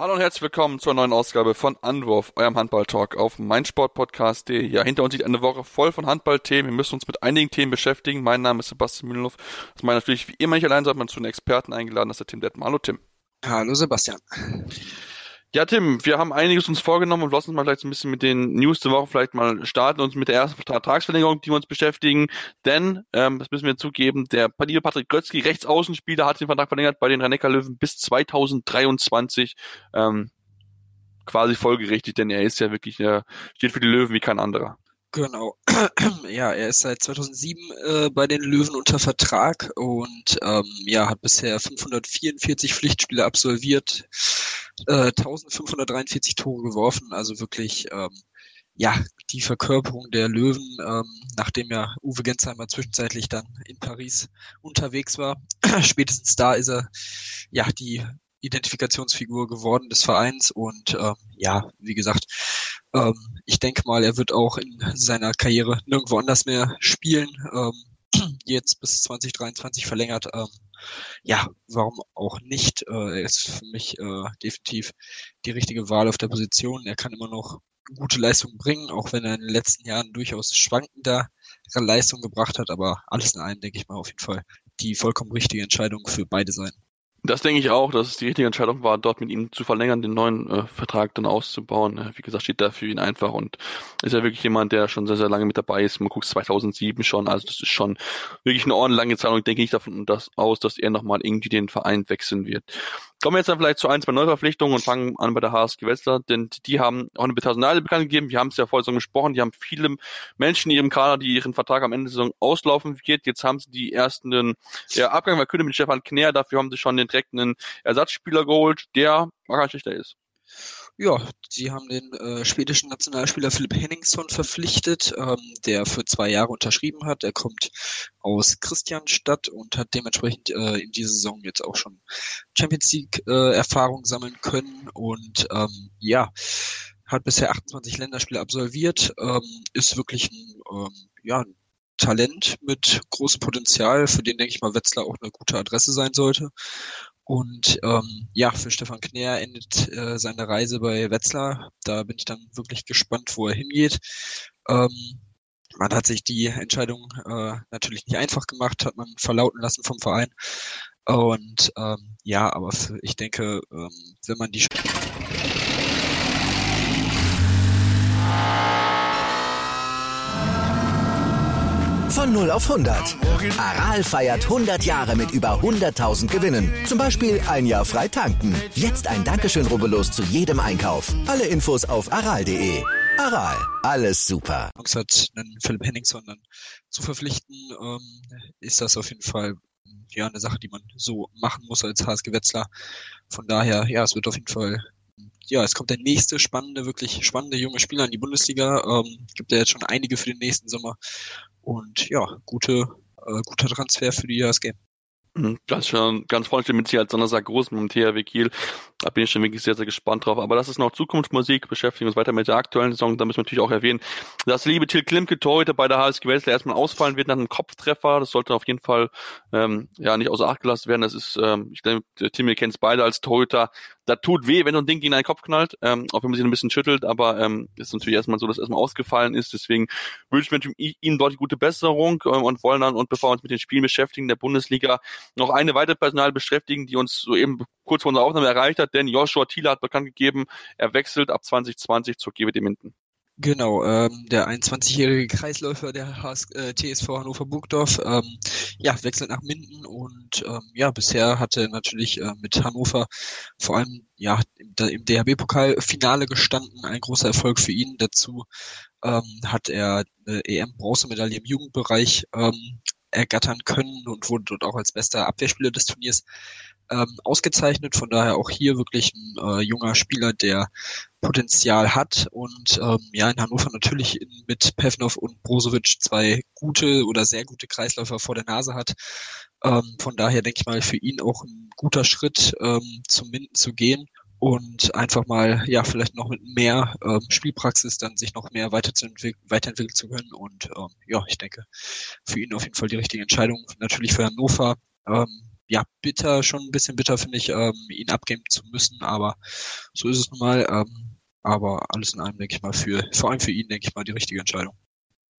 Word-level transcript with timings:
Hallo 0.00 0.14
und 0.14 0.20
herzlich 0.20 0.40
willkommen 0.40 0.78
zur 0.78 0.94
neuen 0.94 1.12
Ausgabe 1.12 1.52
von 1.52 1.76
Anwurf, 1.82 2.32
eurem 2.34 2.56
Handball-Talk 2.56 3.18
auf 3.18 3.38
meinsportpodcast.de. 3.38 4.66
Ja, 4.66 4.82
hinter 4.82 5.02
uns 5.02 5.12
liegt 5.12 5.26
eine 5.26 5.42
Woche 5.42 5.62
voll 5.62 5.92
von 5.92 6.06
Handballthemen. 6.06 6.70
Wir 6.72 6.74
müssen 6.74 6.94
uns 6.94 7.06
mit 7.06 7.22
einigen 7.22 7.50
Themen 7.50 7.70
beschäftigen. 7.70 8.22
Mein 8.22 8.40
Name 8.40 8.60
ist 8.60 8.70
Sebastian 8.70 9.08
Mühlenhoff. 9.08 9.36
Das 9.74 9.82
meine 9.82 9.98
natürlich 9.98 10.26
wie 10.28 10.36
immer 10.38 10.56
nicht 10.56 10.64
allein, 10.64 10.86
sondern 10.86 11.08
zu 11.08 11.18
einem 11.18 11.26
Experten 11.26 11.74
eingeladen, 11.74 12.08
das 12.08 12.14
ist 12.14 12.20
der 12.20 12.28
Tim 12.28 12.40
Detmer. 12.40 12.64
Hallo 12.64 12.78
Tim. 12.78 12.98
Hallo 13.44 13.74
Sebastian. 13.74 14.16
Ja, 15.52 15.64
Tim, 15.64 15.98
wir 16.06 16.16
haben 16.16 16.32
einiges 16.32 16.68
uns 16.68 16.78
vorgenommen 16.78 17.24
und 17.24 17.32
lass 17.32 17.48
uns 17.48 17.56
mal 17.56 17.64
vielleicht 17.64 17.84
ein 17.84 17.90
bisschen 17.90 18.12
mit 18.12 18.22
den 18.22 18.52
News 18.52 18.78
der 18.78 18.92
Woche 18.92 19.08
vielleicht 19.08 19.34
mal 19.34 19.66
starten 19.66 20.00
und 20.00 20.14
mit 20.14 20.28
der 20.28 20.36
ersten 20.36 20.62
Vertragsverlängerung, 20.64 21.40
die 21.40 21.50
wir 21.50 21.56
uns 21.56 21.66
beschäftigen. 21.66 22.28
Denn, 22.64 23.02
ähm, 23.12 23.40
das 23.40 23.50
müssen 23.50 23.66
wir 23.66 23.76
zugeben, 23.76 24.26
der 24.26 24.50
liebe 24.64 24.80
Patrick 24.80 25.08
Götzki, 25.08 25.40
Rechtsaußenspieler, 25.40 26.24
hat 26.24 26.40
den 26.40 26.46
Vertrag 26.46 26.68
verlängert 26.68 27.00
bei 27.00 27.08
den 27.08 27.20
rhein 27.20 27.36
löwen 27.42 27.78
bis 27.78 27.98
2023. 27.98 29.56
Ähm, 29.92 30.30
quasi 31.26 31.56
folgerichtig, 31.56 32.14
denn 32.14 32.30
er 32.30 32.42
ist 32.42 32.60
ja 32.60 32.70
wirklich, 32.70 33.00
er 33.00 33.24
steht 33.56 33.72
für 33.72 33.80
die 33.80 33.88
Löwen 33.88 34.14
wie 34.14 34.20
kein 34.20 34.38
anderer. 34.38 34.78
Genau. 35.12 35.56
Ja, 36.28 36.52
er 36.52 36.68
ist 36.68 36.80
seit 36.80 37.02
2007 37.02 37.58
äh, 37.84 38.10
bei 38.10 38.28
den 38.28 38.40
Löwen 38.40 38.76
unter 38.76 39.00
Vertrag 39.00 39.68
und 39.74 40.38
ähm, 40.42 40.64
ja, 40.86 41.08
hat 41.08 41.20
bisher 41.20 41.58
544 41.58 42.72
Pflichtspiele 42.72 43.24
absolviert, 43.24 44.04
äh, 44.86 45.12
1543 45.12 46.34
Tore 46.34 46.62
geworfen, 46.62 47.12
also 47.12 47.38
wirklich 47.40 47.86
ähm, 47.92 48.10
ja, 48.74 48.98
die 49.30 49.40
Verkörperung 49.40 50.10
der 50.10 50.28
Löwen, 50.28 50.78
ähm, 50.86 51.04
nachdem 51.36 51.70
ja 51.70 51.94
Uwe 52.02 52.22
Gensheimer 52.22 52.66
zwischenzeitlich 52.66 53.28
dann 53.28 53.46
in 53.66 53.78
Paris 53.78 54.28
unterwegs 54.62 55.18
war. 55.18 55.36
Spätestens 55.82 56.34
da 56.36 56.54
ist 56.54 56.68
er 56.68 56.88
ja 57.50 57.68
die 57.72 58.02
Identifikationsfigur 58.40 59.48
geworden 59.48 59.90
des 59.90 60.02
Vereins 60.02 60.50
und 60.50 60.96
ähm, 60.98 61.14
ja, 61.36 61.68
wie 61.78 61.94
gesagt, 61.94 62.24
ähm, 62.94 63.14
ich 63.44 63.58
denke 63.58 63.82
mal, 63.84 64.02
er 64.02 64.16
wird 64.16 64.32
auch 64.32 64.56
in 64.56 64.78
seiner 64.94 65.32
Karriere 65.32 65.80
nirgendwo 65.86 66.18
anders 66.18 66.46
mehr 66.46 66.74
spielen. 66.80 67.28
Ähm, 67.52 67.72
jetzt 68.44 68.80
bis 68.80 69.02
2023 69.02 69.86
verlängert. 69.86 70.26
Ähm, 70.32 70.48
ja, 71.22 71.46
warum 71.68 72.00
auch 72.14 72.40
nicht? 72.42 72.82
Äh, 72.88 73.20
er 73.20 73.22
ist 73.22 73.50
für 73.50 73.66
mich 73.66 73.98
äh, 73.98 74.24
definitiv 74.42 74.92
die 75.44 75.50
richtige 75.52 75.88
Wahl 75.90 76.08
auf 76.08 76.18
der 76.18 76.28
Position. 76.28 76.86
Er 76.86 76.96
kann 76.96 77.12
immer 77.12 77.28
noch 77.28 77.60
gute 77.96 78.20
Leistung 78.20 78.56
bringen, 78.56 78.90
auch 78.90 79.12
wenn 79.12 79.24
er 79.24 79.34
in 79.34 79.40
den 79.40 79.50
letzten 79.50 79.86
Jahren 79.86 80.12
durchaus 80.12 80.54
schwankendere 80.54 81.28
Leistung 81.74 82.20
gebracht 82.20 82.58
hat. 82.58 82.70
Aber 82.70 83.02
alles 83.06 83.34
in 83.34 83.40
allem 83.40 83.60
denke 83.60 83.78
ich 83.78 83.88
mal 83.88 83.96
auf 83.96 84.08
jeden 84.08 84.20
Fall 84.20 84.42
die 84.80 84.94
vollkommen 84.94 85.32
richtige 85.32 85.62
Entscheidung 85.62 86.06
für 86.06 86.26
beide 86.26 86.52
sein. 86.52 86.72
Das 87.22 87.42
denke 87.42 87.60
ich 87.60 87.68
auch, 87.68 87.90
dass 87.90 88.08
es 88.08 88.16
die 88.16 88.26
richtige 88.26 88.46
Entscheidung 88.46 88.82
war, 88.82 88.96
dort 88.96 89.20
mit 89.20 89.30
ihm 89.30 89.52
zu 89.52 89.64
verlängern, 89.64 90.00
den 90.00 90.14
neuen 90.14 90.48
äh, 90.50 90.66
Vertrag 90.66 91.14
dann 91.14 91.26
auszubauen. 91.26 91.98
Äh, 91.98 92.12
wie 92.16 92.22
gesagt, 92.22 92.44
steht 92.44 92.60
da 92.62 92.70
für 92.70 92.86
ihn 92.86 92.98
einfach 92.98 93.32
und 93.32 93.58
ist 94.02 94.14
ja 94.14 94.22
wirklich 94.22 94.42
jemand, 94.42 94.72
der 94.72 94.88
schon 94.88 95.06
sehr, 95.06 95.18
sehr 95.18 95.28
lange 95.28 95.44
mit 95.44 95.58
dabei 95.58 95.82
ist. 95.82 96.00
Man 96.00 96.08
guckt 96.08 96.24
2007 96.24 97.04
schon, 97.04 97.28
also 97.28 97.46
das 97.46 97.60
ist 97.60 97.68
schon 97.68 97.98
wirklich 98.42 98.64
eine 98.64 98.74
ordentliche 98.74 99.18
Zeit 99.18 99.32
und 99.32 99.46
denke 99.46 99.60
nicht 99.60 99.74
davon 99.74 100.06
dass, 100.06 100.30
aus, 100.36 100.60
dass 100.60 100.78
er 100.78 100.88
nochmal 100.88 101.20
irgendwie 101.22 101.50
den 101.50 101.68
Verein 101.68 102.08
wechseln 102.08 102.46
wird. 102.46 102.64
Kommen 103.22 103.34
wir 103.34 103.40
jetzt 103.40 103.48
dann 103.48 103.58
vielleicht 103.58 103.78
zu 103.78 103.88
ein, 103.88 104.00
zwei 104.00 104.12
Neuverpflichtungen 104.12 104.74
und 104.74 104.82
fangen 104.82 105.14
an 105.18 105.34
bei 105.34 105.40
der 105.40 105.52
HSG 105.52 105.84
Wetzlar, 105.84 106.20
denn 106.20 106.48
die 106.64 106.80
haben 106.80 107.08
auch 107.18 107.24
eine 107.24 107.34
Personale 107.34 107.82
bekannt 107.82 108.04
gegeben. 108.04 108.30
Wir 108.30 108.38
haben 108.38 108.48
es 108.48 108.56
ja 108.56 108.64
vorher 108.64 108.84
so 108.84 108.92
gesprochen, 108.92 109.34
die 109.34 109.42
haben 109.42 109.52
viele 109.52 109.96
Menschen 110.38 110.70
in 110.70 110.76
ihrem 110.76 110.88
Kader, 110.88 111.18
die 111.18 111.34
ihren 111.34 111.52
Vertrag 111.52 111.82
am 111.82 111.92
Ende 111.92 112.04
der 112.04 112.12
Saison 112.12 112.32
auslaufen 112.40 112.98
wird. 113.04 113.26
Jetzt 113.26 113.44
haben 113.44 113.58
sie 113.58 113.70
die 113.70 113.92
ersten 113.92 114.54
ja, 114.92 115.10
Abgang 115.10 115.38
König 115.46 115.66
mit 115.66 115.74
Stefan 115.74 116.02
Knär, 116.02 116.32
dafür 116.32 116.60
haben 116.60 116.70
sie 116.70 116.78
schon 116.78 116.96
den 116.96 117.09
direkten 117.12 117.54
Ersatzspieler 117.84 118.44
geholt, 118.44 118.86
der 118.94 119.28
schlechter 119.68 119.92
ist. 119.92 120.16
Ja, 120.98 121.16
sie 121.48 121.70
haben 121.70 121.88
den 121.88 122.12
äh, 122.12 122.44
schwedischen 122.44 122.90
Nationalspieler 122.90 123.50
Philipp 123.50 123.74
Henningsson 123.74 124.28
verpflichtet, 124.28 125.14
ähm, 125.16 125.38
der 125.64 125.86
für 125.86 126.04
zwei 126.04 126.28
Jahre 126.28 126.48
unterschrieben 126.48 127.06
hat. 127.06 127.24
Er 127.24 127.32
kommt 127.32 127.70
aus 128.18 128.60
Christianstadt 128.60 129.48
und 129.48 129.78
hat 129.78 129.88
dementsprechend 129.94 130.50
äh, 130.50 130.78
in 130.78 130.90
dieser 130.92 131.08
Saison 131.08 131.40
jetzt 131.42 131.64
auch 131.64 131.76
schon 131.76 132.02
Champions 132.58 132.92
League 132.92 133.22
äh, 133.26 133.62
sammeln 134.02 134.36
können 134.42 134.90
und 134.92 135.46
ähm, 135.50 135.90
ja, 135.98 136.30
hat 137.06 137.24
bisher 137.24 137.50
28 137.50 137.96
Länderspiele 137.96 138.40
absolviert, 138.40 139.14
ähm, 139.18 139.64
ist 139.72 139.96
wirklich 139.96 140.30
ein 140.30 140.60
ähm, 140.70 141.08
ja, 141.22 141.44
Talent 142.00 142.56
mit 142.62 143.00
großem 143.10 143.40
Potenzial, 143.40 144.06
für 144.06 144.22
den 144.22 144.38
denke 144.38 144.52
ich 144.54 144.60
mal 144.60 144.74
Wetzlar 144.74 145.06
auch 145.06 145.16
eine 145.20 145.30
gute 145.30 145.58
Adresse 145.58 145.92
sein 145.92 146.12
sollte. 146.14 146.48
Und 147.24 147.78
ähm, 147.84 148.28
ja, 148.32 148.50
für 148.50 148.70
Stefan 148.70 149.00
Knär 149.00 149.40
endet 149.40 149.88
äh, 149.92 150.18
seine 150.18 150.48
Reise 150.48 150.80
bei 150.80 151.10
Wetzlar. 151.10 151.70
Da 151.84 152.02
bin 152.02 152.16
ich 152.18 152.24
dann 152.24 152.44
wirklich 152.54 152.86
gespannt, 152.86 153.36
wo 153.36 153.46
er 153.46 153.54
hingeht. 153.54 153.98
Ähm, 154.68 154.90
man 155.78 155.94
hat 155.94 156.06
sich 156.06 156.24
die 156.24 156.46
Entscheidung 156.46 157.06
äh, 157.26 157.54
natürlich 157.70 158.06
nicht 158.06 158.16
einfach 158.16 158.46
gemacht, 158.46 158.84
hat 158.84 158.96
man 158.96 159.14
verlauten 159.16 159.60
lassen 159.60 159.84
vom 159.84 159.98
Verein. 160.00 160.30
Und 161.06 161.70
ähm, 161.76 162.16
ja, 162.24 162.52
aber 162.52 162.72
für, 162.72 162.98
ich 163.02 163.14
denke, 163.14 163.60
ähm, 163.70 164.16
wenn 164.26 164.38
man 164.38 164.50
die 164.50 164.66
Von 172.30 172.42
0 172.42 172.50
auf 172.52 172.70
100. 172.70 173.16
Aral 173.58 174.04
feiert 174.04 174.44
100 174.44 174.84
Jahre 174.84 175.16
mit 175.16 175.32
über 175.32 175.60
100.000 175.62 176.28
Gewinnen. 176.28 176.72
Zum 176.86 176.96
Beispiel 176.96 177.40
ein 177.48 177.66
Jahr 177.66 177.84
frei 177.84 178.06
tanken. 178.06 178.54
Jetzt 178.76 179.08
ein 179.08 179.24
Dankeschön, 179.24 179.66
rubbellos 179.66 180.12
zu 180.12 180.22
jedem 180.22 180.60
Einkauf. 180.60 181.12
Alle 181.26 181.46
Infos 181.46 181.84
auf 181.84 182.12
aral.de. 182.12 182.84
Aral, 183.18 183.56
alles 183.82 184.28
super. 184.28 184.70
hat 184.76 185.26
einen 185.34 185.58
Philipp 185.60 185.84
Henningsson 185.84 186.22
dann 186.24 186.38
zu 186.88 187.02
verpflichten, 187.02 187.56
ähm, 187.82 188.22
ist 188.60 188.80
das 188.80 188.96
auf 188.96 189.08
jeden 189.08 189.22
Fall 189.22 189.54
ja 190.10 190.28
eine 190.28 190.38
Sache, 190.38 190.60
die 190.60 190.68
man 190.68 190.82
so 190.94 191.30
machen 191.34 191.64
muss 191.66 191.82
als 191.82 192.06
HSG 192.06 192.32
Wetzlar. 192.32 192.68
Von 193.28 193.48
daher, 193.48 193.88
ja, 193.88 194.04
es 194.04 194.14
wird 194.14 194.28
auf 194.28 194.36
jeden 194.36 194.46
Fall 194.46 194.78
ja, 195.50 195.64
es 195.64 195.74
kommt 195.74 195.90
der 195.90 195.98
nächste 195.98 196.38
spannende, 196.38 196.86
wirklich 196.86 197.26
spannende 197.26 197.56
junge 197.56 197.80
Spieler 197.80 198.04
in 198.04 198.12
die 198.12 198.18
Bundesliga. 198.18 198.84
Ähm, 198.84 199.26
gibt 199.34 199.50
ja 199.50 199.58
jetzt 199.58 199.72
schon 199.72 199.82
einige 199.82 200.16
für 200.16 200.30
den 200.30 200.38
nächsten 200.38 200.68
Sommer. 200.68 200.96
Und 201.70 202.08
ja, 202.08 202.26
gute, 202.46 202.72
äh, 202.72 203.42
guter 203.46 203.68
Transfer 203.68 204.10
für 204.10 204.26
die 204.26 204.42
HSG. 204.42 204.72
Mhm, 205.34 205.56
ganz 205.68 205.86
schön, 205.86 206.24
ganz 206.26 206.48
freundlich 206.48 206.76
mit 206.76 206.88
sich 206.88 206.98
als 206.98 207.12
Donnerstag 207.12 207.44
groß 207.44 207.70
mit 207.70 207.80
dem 207.80 207.88
THW 207.88 208.24
Kiel. 208.24 208.50
Da 209.02 209.10
bin 209.10 209.24
ich 209.24 209.30
schon 209.30 209.42
wirklich 209.42 209.62
sehr, 209.62 209.74
sehr 209.74 209.86
gespannt 209.86 210.26
drauf. 210.26 210.38
Aber 210.38 210.56
das 210.56 210.68
ist 210.68 210.78
noch 210.78 210.92
Zukunftsmusik. 210.92 211.68
Beschäftigen 211.68 212.08
uns 212.08 212.16
weiter 212.16 212.32
mit 212.32 212.48
der 212.48 212.56
aktuellen 212.56 212.92
Saison. 212.92 213.16
Da 213.16 213.24
müssen 213.24 213.38
wir 213.38 213.42
natürlich 213.42 213.64
auch 213.64 213.70
erwähnen, 213.70 214.00
dass 214.46 214.66
liebe 214.66 214.86
Till 214.86 215.02
Klimke 215.02 215.38
heute 215.44 215.72
bei 215.72 215.88
der 215.88 215.98
HSG 215.98 216.28
Wetzlar 216.28 216.52
erstmal 216.52 216.76
ausfallen 216.76 217.16
wird 217.16 217.28
nach 217.28 217.36
einem 217.36 217.48
Kopftreffer. 217.48 218.20
Das 218.20 218.30
sollte 218.30 218.54
auf 218.54 218.66
jeden 218.66 218.80
Fall 218.80 219.08
ähm, 219.52 219.88
ja 219.96 220.16
nicht 220.16 220.30
außer 220.30 220.48
Acht 220.48 220.60
gelassen 220.60 220.88
werden. 220.88 221.02
Das 221.02 221.14
ist, 221.14 221.38
ähm, 221.42 221.70
ich 221.72 221.82
denke, 221.82 222.04
Tim, 222.32 222.48
ihr 222.48 222.54
kennt 222.54 222.74
es 222.74 222.78
beide 222.78 223.02
als 223.02 223.20
Torhüter 223.20 223.70
da 224.10 224.16
tut 224.16 224.46
weh, 224.46 224.64
wenn 224.64 224.74
so 224.74 224.80
ein 224.80 224.86
Ding 224.86 225.00
gegen 225.00 225.14
einen 225.14 225.22
Kopf 225.22 225.40
knallt, 225.42 225.78
ähm, 225.82 226.06
auch 226.12 226.22
wenn 226.22 226.30
man 226.30 226.36
sich 226.36 226.44
ein 226.44 226.50
bisschen 226.50 226.70
schüttelt, 226.70 227.04
aber 227.04 227.40
ähm, 227.40 227.68
ist 227.76 227.92
natürlich 227.92 228.16
erstmal 228.16 228.40
so, 228.40 228.46
dass 228.46 228.58
erstmal 228.58 228.80
ausgefallen 228.80 229.34
ist. 229.34 229.52
Deswegen 229.52 229.86
wünsche 230.30 230.56
ich 230.56 230.64
mir 230.64 230.94
ihm 231.00 231.16
dort 231.16 231.36
gute 231.36 231.56
Besserung 231.56 232.22
ähm, 232.26 232.42
und 232.42 232.62
wollen 232.64 232.80
dann, 232.80 232.96
und 232.96 233.08
bevor 233.08 233.30
wir 233.30 233.32
uns 233.34 233.42
mit 233.42 233.52
den 233.52 233.60
Spielen 233.60 233.82
beschäftigen, 233.82 234.26
der 234.26 234.36
Bundesliga 234.36 234.98
noch 235.36 235.50
eine 235.50 235.74
weitere 235.74 235.94
Personal 235.94 236.32
beschäftigen, 236.32 236.86
die 236.86 236.96
uns 236.96 237.20
soeben 237.20 237.64
kurz 237.84 238.02
vor 238.02 238.10
unserer 238.10 238.24
Aufnahme 238.24 238.46
erreicht 238.46 238.78
hat, 238.78 238.94
denn 238.94 239.08
Joshua 239.08 239.44
Thiele 239.44 239.70
hat 239.70 239.80
bekannt 239.80 240.06
gegeben, 240.06 240.46
er 240.76 240.94
wechselt 240.94 241.30
ab 241.30 241.44
2020 241.44 242.18
zur 242.18 242.32
GWD 242.32 242.60
Minden. 242.60 242.94
Genau, 243.42 243.82
ähm, 243.84 244.26
der 244.30 244.48
21-jährige 244.48 245.26
Kreisläufer 245.26 245.94
der 245.94 246.22
HS, 246.22 246.50
äh, 246.50 246.74
TSV 246.74 247.08
Hannover 247.08 247.46
Burgdorf 247.46 247.98
ähm, 248.04 248.38
ja, 248.76 249.02
wechselt 249.02 249.30
nach 249.30 249.40
Minden 249.40 249.86
und 249.86 250.44
ähm, 250.46 250.60
ja, 250.74 250.90
bisher 250.90 251.38
hatte 251.38 251.62
er 251.62 251.68
natürlich 251.68 252.20
äh, 252.20 252.34
mit 252.42 252.62
Hannover 252.62 253.06
vor 253.58 253.78
allem 253.78 254.06
ja 254.16 254.38
im, 254.58 254.74
im 254.88 255.04
DHB-Pokal-Finale 255.06 256.26
gestanden, 256.26 256.84
ein 256.84 257.00
großer 257.00 257.28
Erfolg 257.28 257.60
für 257.60 257.72
ihn. 257.72 257.96
Dazu 257.96 258.44
ähm, 259.02 259.40
hat 259.46 259.70
er 259.70 260.04
eine 260.26 260.44
EM-Bronzemedaille 260.44 261.38
im 261.38 261.44
Jugendbereich 261.46 262.26
ähm, 262.34 262.80
ergattern 263.10 263.60
können 263.64 264.06
und 264.06 264.28
wurde 264.28 264.44
dort 264.48 264.64
auch 264.64 264.76
als 264.76 264.92
bester 264.92 265.26
Abwehrspieler 265.26 265.70
des 265.70 265.86
Turniers 265.86 266.24
ähm, 266.90 267.18
ausgezeichnet. 267.24 267.96
Von 267.96 268.10
daher 268.10 268.36
auch 268.36 268.50
hier 268.50 268.76
wirklich 268.76 269.12
ein 269.14 269.34
äh, 269.42 269.60
junger 269.62 269.94
Spieler, 269.94 270.32
der 270.32 270.68
Potenzial 271.20 271.94
hat 271.94 272.28
und 272.30 272.78
ähm, 272.82 272.98
ja 273.12 273.30
in 273.30 273.40
Hannover 273.40 273.70
natürlich 273.72 274.18
mit 274.46 274.74
Pevnov 274.76 275.16
und 275.16 275.42
Brozovic 275.42 275.96
zwei 276.00 276.42
gute 276.54 277.04
oder 277.04 277.24
sehr 277.24 277.44
gute 277.44 277.66
Kreisläufer 277.66 278.18
vor 278.18 278.34
der 278.34 278.44
Nase 278.44 278.74
hat. 278.74 278.94
Ähm, 279.62 279.96
von 280.00 280.16
daher 280.16 280.42
denke 280.42 280.60
ich 280.60 280.66
mal 280.66 280.80
für 280.80 280.96
ihn 280.96 281.20
auch 281.20 281.44
ein 281.44 281.70
guter 281.76 282.04
Schritt 282.04 282.54
ähm, 282.60 283.02
zum 283.06 283.30
Minden 283.30 283.54
zu 283.54 283.74
gehen 283.74 284.06
und 284.38 284.94
einfach 284.94 285.26
mal 285.26 285.62
ja 285.66 285.84
vielleicht 285.84 286.14
noch 286.14 286.30
mit 286.30 286.42
mehr 286.42 286.94
ähm, 287.04 287.20
Spielpraxis 287.28 287.98
dann 287.98 288.16
sich 288.16 288.34
noch 288.34 288.50
mehr 288.52 288.72
weiterentwickeln 288.72 289.94
zu 289.94 290.08
können 290.08 290.32
und 290.32 290.70
ähm, 290.76 290.88
ja 291.06 291.22
ich 291.28 291.36
denke 291.36 291.64
für 292.24 292.40
ihn 292.40 292.54
auf 292.54 292.62
jeden 292.62 292.74
Fall 292.74 292.88
die 292.88 292.96
richtige 292.96 293.22
Entscheidung 293.22 293.66
natürlich 293.78 294.14
für 294.14 294.24
Hannover 294.24 294.76
ähm, 295.06 295.49
ja 295.70 295.84
bitter 296.02 296.42
schon 296.42 296.62
ein 296.62 296.72
bisschen 296.72 296.96
bitter 296.96 297.16
finde 297.16 297.38
ich 297.38 297.48
ähm, 297.48 297.74
ihn 297.90 298.10
abgeben 298.10 298.42
zu 298.50 298.62
müssen 298.72 299.00
aber 299.02 299.36
so 299.94 300.08
ist 300.08 300.18
es 300.18 300.30
nun 300.30 300.40
mal 300.40 300.66
ähm, 300.68 301.18
aber 301.42 301.86
alles 301.90 302.14
in 302.14 302.20
allem 302.20 302.36
denke 302.38 302.56
ich 302.56 302.62
mal 302.62 302.72
für 302.72 303.08
vor 303.12 303.30
allem 303.30 303.40
für 303.40 303.52
ihn 303.52 303.68
denke 303.68 303.88
ich 303.88 303.94
mal 303.94 304.04
die 304.04 304.12
richtige 304.12 304.40
Entscheidung 304.40 304.76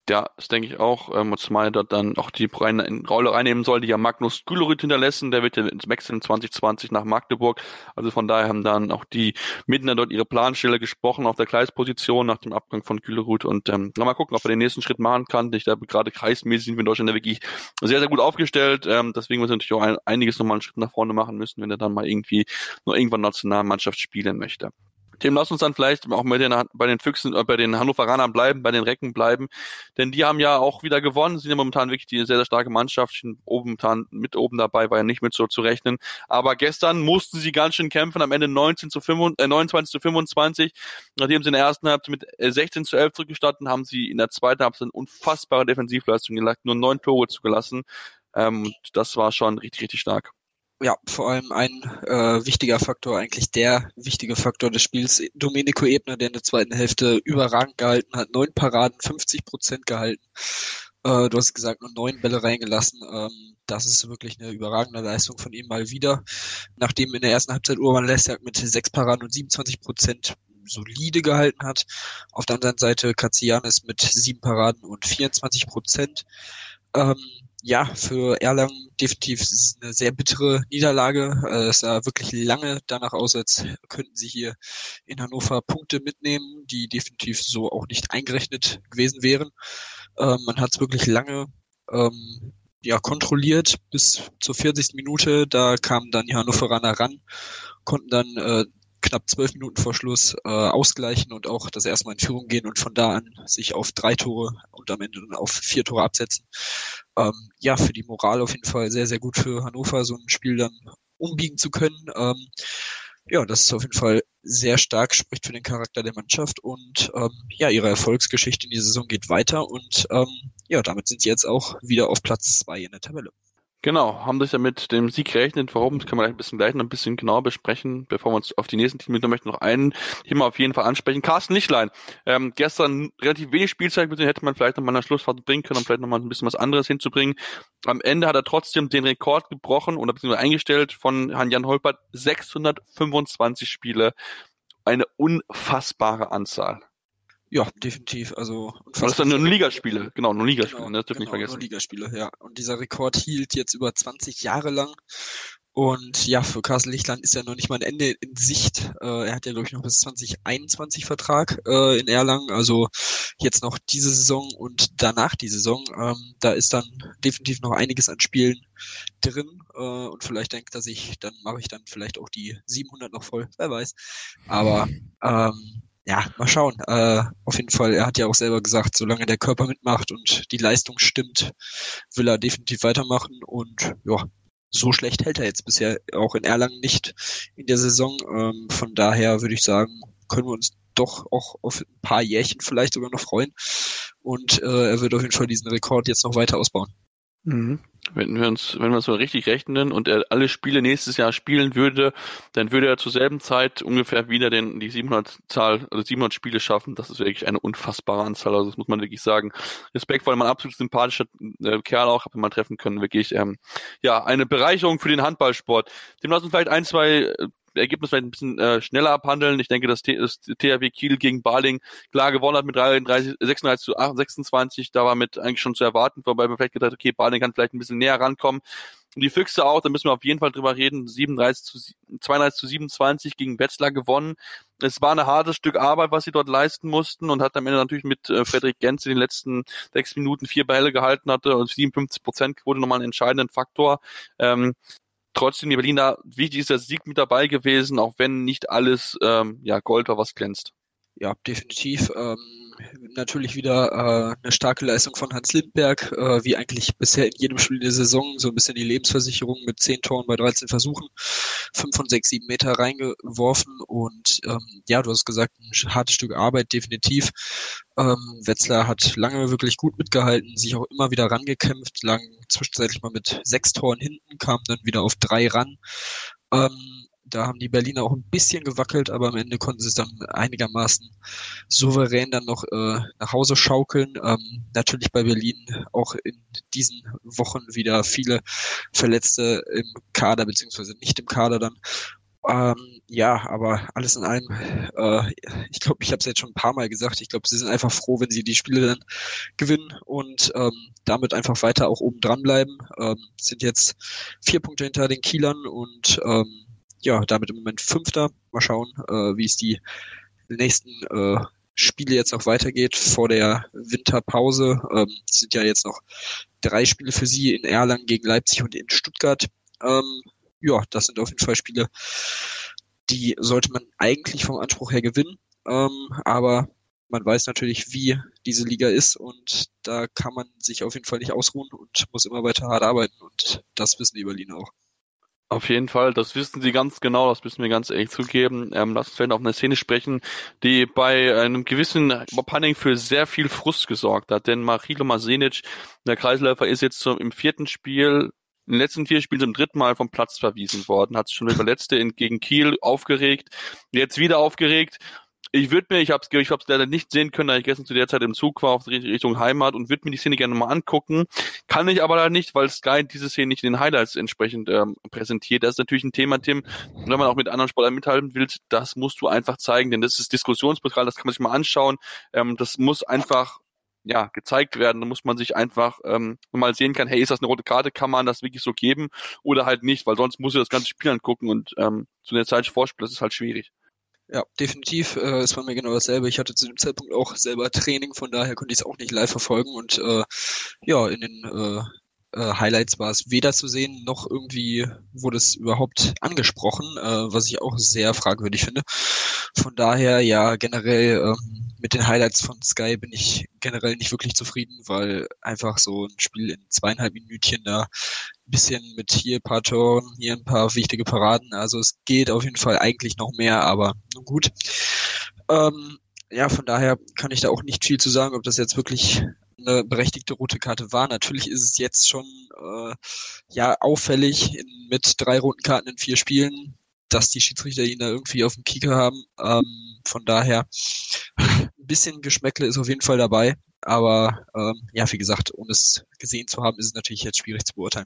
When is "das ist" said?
63.65-64.07, 113.45-113.73, 206.95-207.19, 365.63-365.79, 370.01-370.31, 383.05-383.21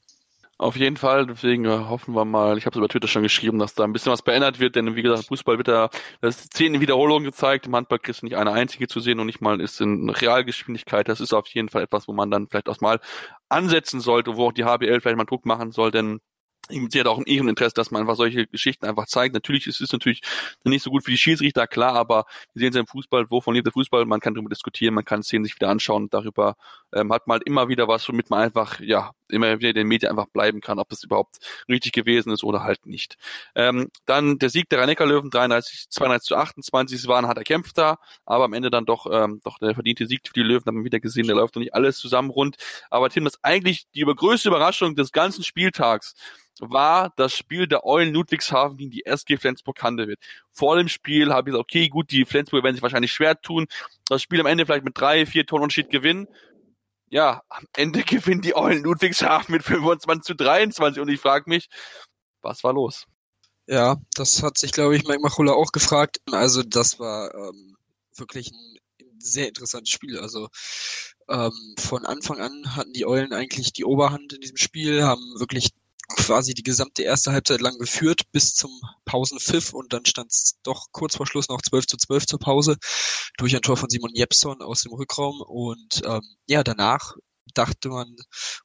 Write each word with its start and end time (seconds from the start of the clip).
Auf 0.58 0.78
jeden 0.78 0.96
Fall, 0.96 1.26
deswegen 1.28 1.66
äh, 1.66 1.70
hoffen 1.70 2.16
wir 2.16 2.24
mal, 2.24 2.58
ich 2.58 2.66
habe 2.66 2.76
es 2.76 2.78
über 2.78 2.88
Twitter 2.88 3.10
schon 3.10 3.24
geschrieben, 3.24 3.60
dass 3.60 3.74
da 3.76 3.84
ein 3.84 3.92
bisschen 3.92 4.14
was 4.14 4.22
verändert 4.22 4.62
wird, 4.62 4.78
denn 4.78 4.96
wie 4.96 5.02
gesagt, 5.02 5.28
Fußball 5.28 5.58
wird 5.58 5.68
da, 5.68 5.90
das 6.22 6.48
zehn 6.48 6.80
Wiederholungen 6.80 7.26
gezeigt, 7.26 7.66
im 7.66 7.76
Handball 7.76 8.00
kriegst 8.00 8.22
du 8.22 8.26
nicht 8.26 8.38
eine 8.38 8.54
einzige 8.54 8.88
zu 8.88 9.02
sehen 9.02 9.20
und 9.20 9.26
nicht 9.26 9.42
mal 9.42 9.60
ist 9.60 9.82
in 9.82 10.10
Realgeschwindigkeit, 10.10 11.10
das 11.10 11.20
ist 11.20 11.34
auf 11.34 11.50
jeden 11.50 11.68
Fall 11.68 11.84
etwas, 11.84 12.08
wo 12.08 12.14
man 12.14 12.32
dann 12.32 12.48
vielleicht 12.48 12.70
auch 12.70 12.80
mal 12.80 13.02
ansetzen 13.50 14.00
sollte, 14.00 14.38
wo 14.38 14.48
auch 14.48 14.54
die 14.54 14.64
HBL 14.64 15.02
vielleicht 15.02 15.18
mal 15.18 15.26
Druck 15.26 15.46
machen 15.46 15.74
soll, 15.74 15.92
denn 15.92 16.22
sie 16.70 17.00
hat 17.00 17.08
auch 17.08 17.18
ein 17.18 17.26
Ehreninteresse, 17.26 17.76
dass 17.76 17.92
man 17.92 18.02
einfach 18.02 18.16
solche 18.16 18.48
Geschichten 18.48 18.86
einfach 18.86 19.06
zeigt. 19.06 19.34
Natürlich 19.34 19.68
ist 19.68 19.82
es 19.82 19.92
natürlich 19.92 20.22
nicht 20.64 20.84
so 20.84 20.90
gut 20.90 21.04
für 21.04 21.12
die 21.12 21.18
Schiedsrichter, 21.18 21.68
klar, 21.68 21.96
aber 21.96 22.26
wir 22.54 22.62
sehen 22.62 22.70
es 22.70 22.76
im 22.76 22.88
Fußball, 22.88 23.30
wovon 23.30 23.54
lebt 23.54 23.68
der 23.68 23.74
Fußball? 23.74 24.06
Man 24.06 24.20
kann 24.20 24.34
darüber 24.34 24.50
diskutieren, 24.50 24.94
man 24.94 25.06
kann 25.06 25.24
Szenen 25.24 25.46
sich 25.46 25.56
wieder 25.56 25.70
anschauen. 25.70 26.10
Darüber 26.10 26.56
ähm, 26.94 27.14
hat 27.14 27.28
man 27.28 27.36
halt 27.36 27.48
immer 27.48 27.68
wieder 27.68 27.88
was, 27.88 28.08
womit 28.10 28.30
man 28.30 28.42
einfach, 28.42 28.80
ja, 28.80 29.12
immer 29.30 29.60
wieder 29.60 29.70
in 29.70 29.76
den 29.76 29.88
Medien 29.88 30.10
einfach 30.10 30.28
bleiben 30.28 30.62
kann, 30.62 30.80
ob 30.80 30.92
es 30.92 31.04
überhaupt 31.04 31.38
richtig 31.68 31.94
gewesen 31.94 32.32
ist 32.32 32.44
oder 32.44 32.64
halt 32.64 32.86
nicht. 32.86 33.18
Ähm, 33.56 33.90
dann 34.06 34.40
der 34.40 34.50
Sieg 34.50 34.70
der 34.70 34.80
Rhein-Neckar-Löwen, 34.80 35.30
33, 35.30 35.90
32 35.90 36.28
zu 36.28 36.36
28, 36.36 37.00
es 37.00 37.08
war 37.08 37.20
ein 37.20 37.28
harter 37.28 37.44
Kampf 37.44 37.74
da, 37.74 37.98
aber 38.26 38.46
am 38.46 38.54
Ende 38.54 38.70
dann 38.70 38.86
doch, 38.86 39.08
ähm, 39.12 39.42
doch 39.44 39.58
der 39.60 39.74
verdiente 39.74 40.08
Sieg 40.08 40.22
für 40.28 40.34
die 40.34 40.44
Löwen, 40.44 40.66
haben 40.66 40.78
wir 40.78 40.84
wieder 40.86 41.00
gesehen, 41.00 41.28
der 41.28 41.36
läuft 41.36 41.56
noch 41.56 41.62
nicht 41.62 41.74
alles 41.74 41.98
zusammen 41.98 42.30
rund. 42.30 42.58
Aber 42.90 43.10
Tim, 43.10 43.24
das 43.24 43.36
ist 43.36 43.40
eigentlich 43.44 43.88
die 43.94 44.04
größte 44.04 44.50
Überraschung 44.50 44.96
des 44.96 45.12
ganzen 45.12 45.44
Spieltags 45.44 46.16
war 46.60 47.14
das 47.18 47.34
Spiel 47.34 47.68
der 47.68 47.86
Eulen 47.86 48.14
Ludwigshafen 48.14 48.78
gegen 48.78 48.92
die 48.92 49.06
SG 49.06 49.38
Flensburg-Handewitt. 49.38 50.20
Vor 50.52 50.78
dem 50.78 50.88
Spiel 50.88 51.34
habe 51.34 51.50
ich 51.50 51.54
gesagt, 51.54 51.64
okay, 51.64 51.90
gut, 51.90 52.12
die 52.12 52.26
Flensburger 52.26 52.64
werden 52.64 52.76
sich 52.76 52.84
wahrscheinlich 52.84 53.12
schwer 53.12 53.40
tun, 53.40 53.68
das 54.08 54.22
Spiel 54.22 54.40
am 54.40 54.46
Ende 54.46 54.66
vielleicht 54.66 54.86
mit 54.86 54.98
drei, 54.98 55.26
vier 55.26 55.46
Toren 55.46 55.64
Unterschied 55.64 55.90
gewinnen. 55.90 56.28
Ja, 57.10 57.44
am 57.50 57.66
Ende 57.76 58.04
gewinnen 58.04 58.42
die 58.42 58.56
Eulen 58.56 58.84
Ludwigshafen 58.84 59.54
mit 59.54 59.64
25 59.64 60.26
zu 60.26 60.36
23 60.36 61.02
und 61.02 61.10
ich 61.10 61.20
frage 61.20 61.50
mich, 61.50 61.70
was 62.42 62.64
war 62.64 62.74
los? 62.74 63.06
Ja, 63.68 63.98
das 64.14 64.44
hat 64.44 64.58
sich, 64.58 64.72
glaube 64.72 64.96
ich, 64.96 65.06
Mike 65.06 65.22
Machulla 65.22 65.54
auch 65.54 65.72
gefragt. 65.72 66.22
Also 66.32 66.62
das 66.62 67.00
war 67.00 67.34
ähm, 67.34 67.76
wirklich 68.16 68.52
ein 68.52 68.78
sehr 69.20 69.48
interessantes 69.48 69.90
Spiel. 69.90 70.20
Also 70.20 70.50
ähm, 71.30 71.76
von 71.80 72.06
Anfang 72.06 72.40
an 72.40 72.76
hatten 72.76 72.94
die 72.94 73.08
Eulen 73.08 73.34
eigentlich 73.34 73.74
die 73.74 73.86
Oberhand 73.86 74.34
in 74.34 74.42
diesem 74.42 74.58
Spiel, 74.58 75.04
haben 75.04 75.24
wirklich 75.40 75.72
quasi 76.08 76.54
die 76.54 76.64
gesamte 76.64 77.04
erste 77.04 77.32
Halbzeit 77.32 77.62
lang 77.62 77.78
geführt 77.78 78.22
bis 78.32 78.54
zum 78.54 78.72
Pausenpfiff 79.06 79.74
und 79.74 79.94
dann 79.94 80.06
stand 80.06 80.32
es 80.32 80.58
doch 80.64 80.88
kurz 80.92 81.16
vor 81.16 81.28
Schluss 81.28 81.50
noch 81.50 81.62
12 81.62 81.88
zu 81.88 81.98
12 81.98 82.28
zur 82.28 82.40
Pause 82.40 82.78
durch 83.38 83.56
ein 83.56 83.62
Tor 83.62 83.78
von 83.78 83.90
Simon 83.90 84.14
Jepson 84.14 84.62
aus 84.62 84.82
dem 84.82 84.94
Rückraum. 84.94 85.42
Und 85.42 86.02
ähm, 86.06 86.22
ja, 86.48 86.64
danach 86.64 87.16
dachte 87.54 87.90
man, 87.90 88.16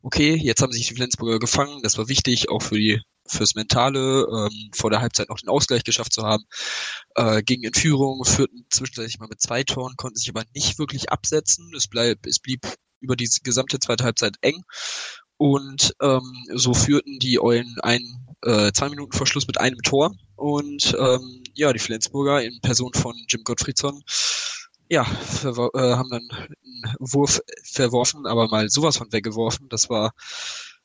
okay, 0.02 0.34
jetzt 0.34 0.62
haben 0.62 0.72
sich 0.72 0.88
die 0.88 0.94
Flensburger 0.94 1.38
gefangen, 1.38 1.82
das 1.82 1.98
war 1.98 2.08
wichtig, 2.08 2.48
auch 2.48 2.62
für 2.62 2.78
die 2.78 3.00
fürs 3.26 3.54
Mentale, 3.54 4.26
ähm, 4.28 4.70
vor 4.74 4.90
der 4.90 5.00
Halbzeit 5.00 5.28
noch 5.28 5.38
den 5.38 5.48
Ausgleich 5.48 5.84
geschafft 5.84 6.12
zu 6.12 6.24
haben, 6.24 6.44
äh, 7.14 7.42
gingen 7.42 7.64
in 7.64 7.74
Führung, 7.74 8.24
führten 8.24 8.66
zwischenzeitlich 8.70 9.18
mal 9.18 9.28
mit 9.28 9.40
zwei 9.40 9.62
Toren, 9.62 9.94
konnten 9.96 10.16
sich 10.16 10.30
aber 10.30 10.44
nicht 10.52 10.78
wirklich 10.78 11.10
absetzen. 11.10 11.70
Es, 11.76 11.86
bleib, 11.86 12.26
es 12.26 12.40
blieb 12.40 12.66
über 13.00 13.16
die 13.16 13.30
gesamte 13.42 13.78
zweite 13.78 14.04
Halbzeit 14.04 14.36
eng 14.40 14.62
und 15.40 15.96
ähm, 16.02 16.46
so 16.52 16.74
führten 16.74 17.18
die 17.18 17.40
Eulen 17.40 17.74
ein, 17.80 18.26
äh, 18.42 18.72
zwei 18.72 18.90
Minuten 18.90 19.16
vor 19.16 19.26
Schluss 19.26 19.46
mit 19.46 19.58
einem 19.58 19.80
Tor. 19.80 20.12
Und 20.36 20.94
ähm, 21.00 21.42
ja, 21.54 21.72
die 21.72 21.78
Flensburger 21.78 22.42
in 22.42 22.60
Person 22.60 22.92
von 22.92 23.16
Jim 23.26 23.42
Gottfriedson 23.42 24.02
ja, 24.90 25.00
äh, 25.42 25.46
haben 25.46 26.10
dann 26.10 26.28
einen 26.30 26.94
Wurf 26.98 27.40
verworfen, 27.64 28.26
aber 28.26 28.48
mal 28.48 28.68
sowas 28.68 28.98
von 28.98 29.10
weggeworfen. 29.14 29.70
Das 29.70 29.88
war, 29.88 30.12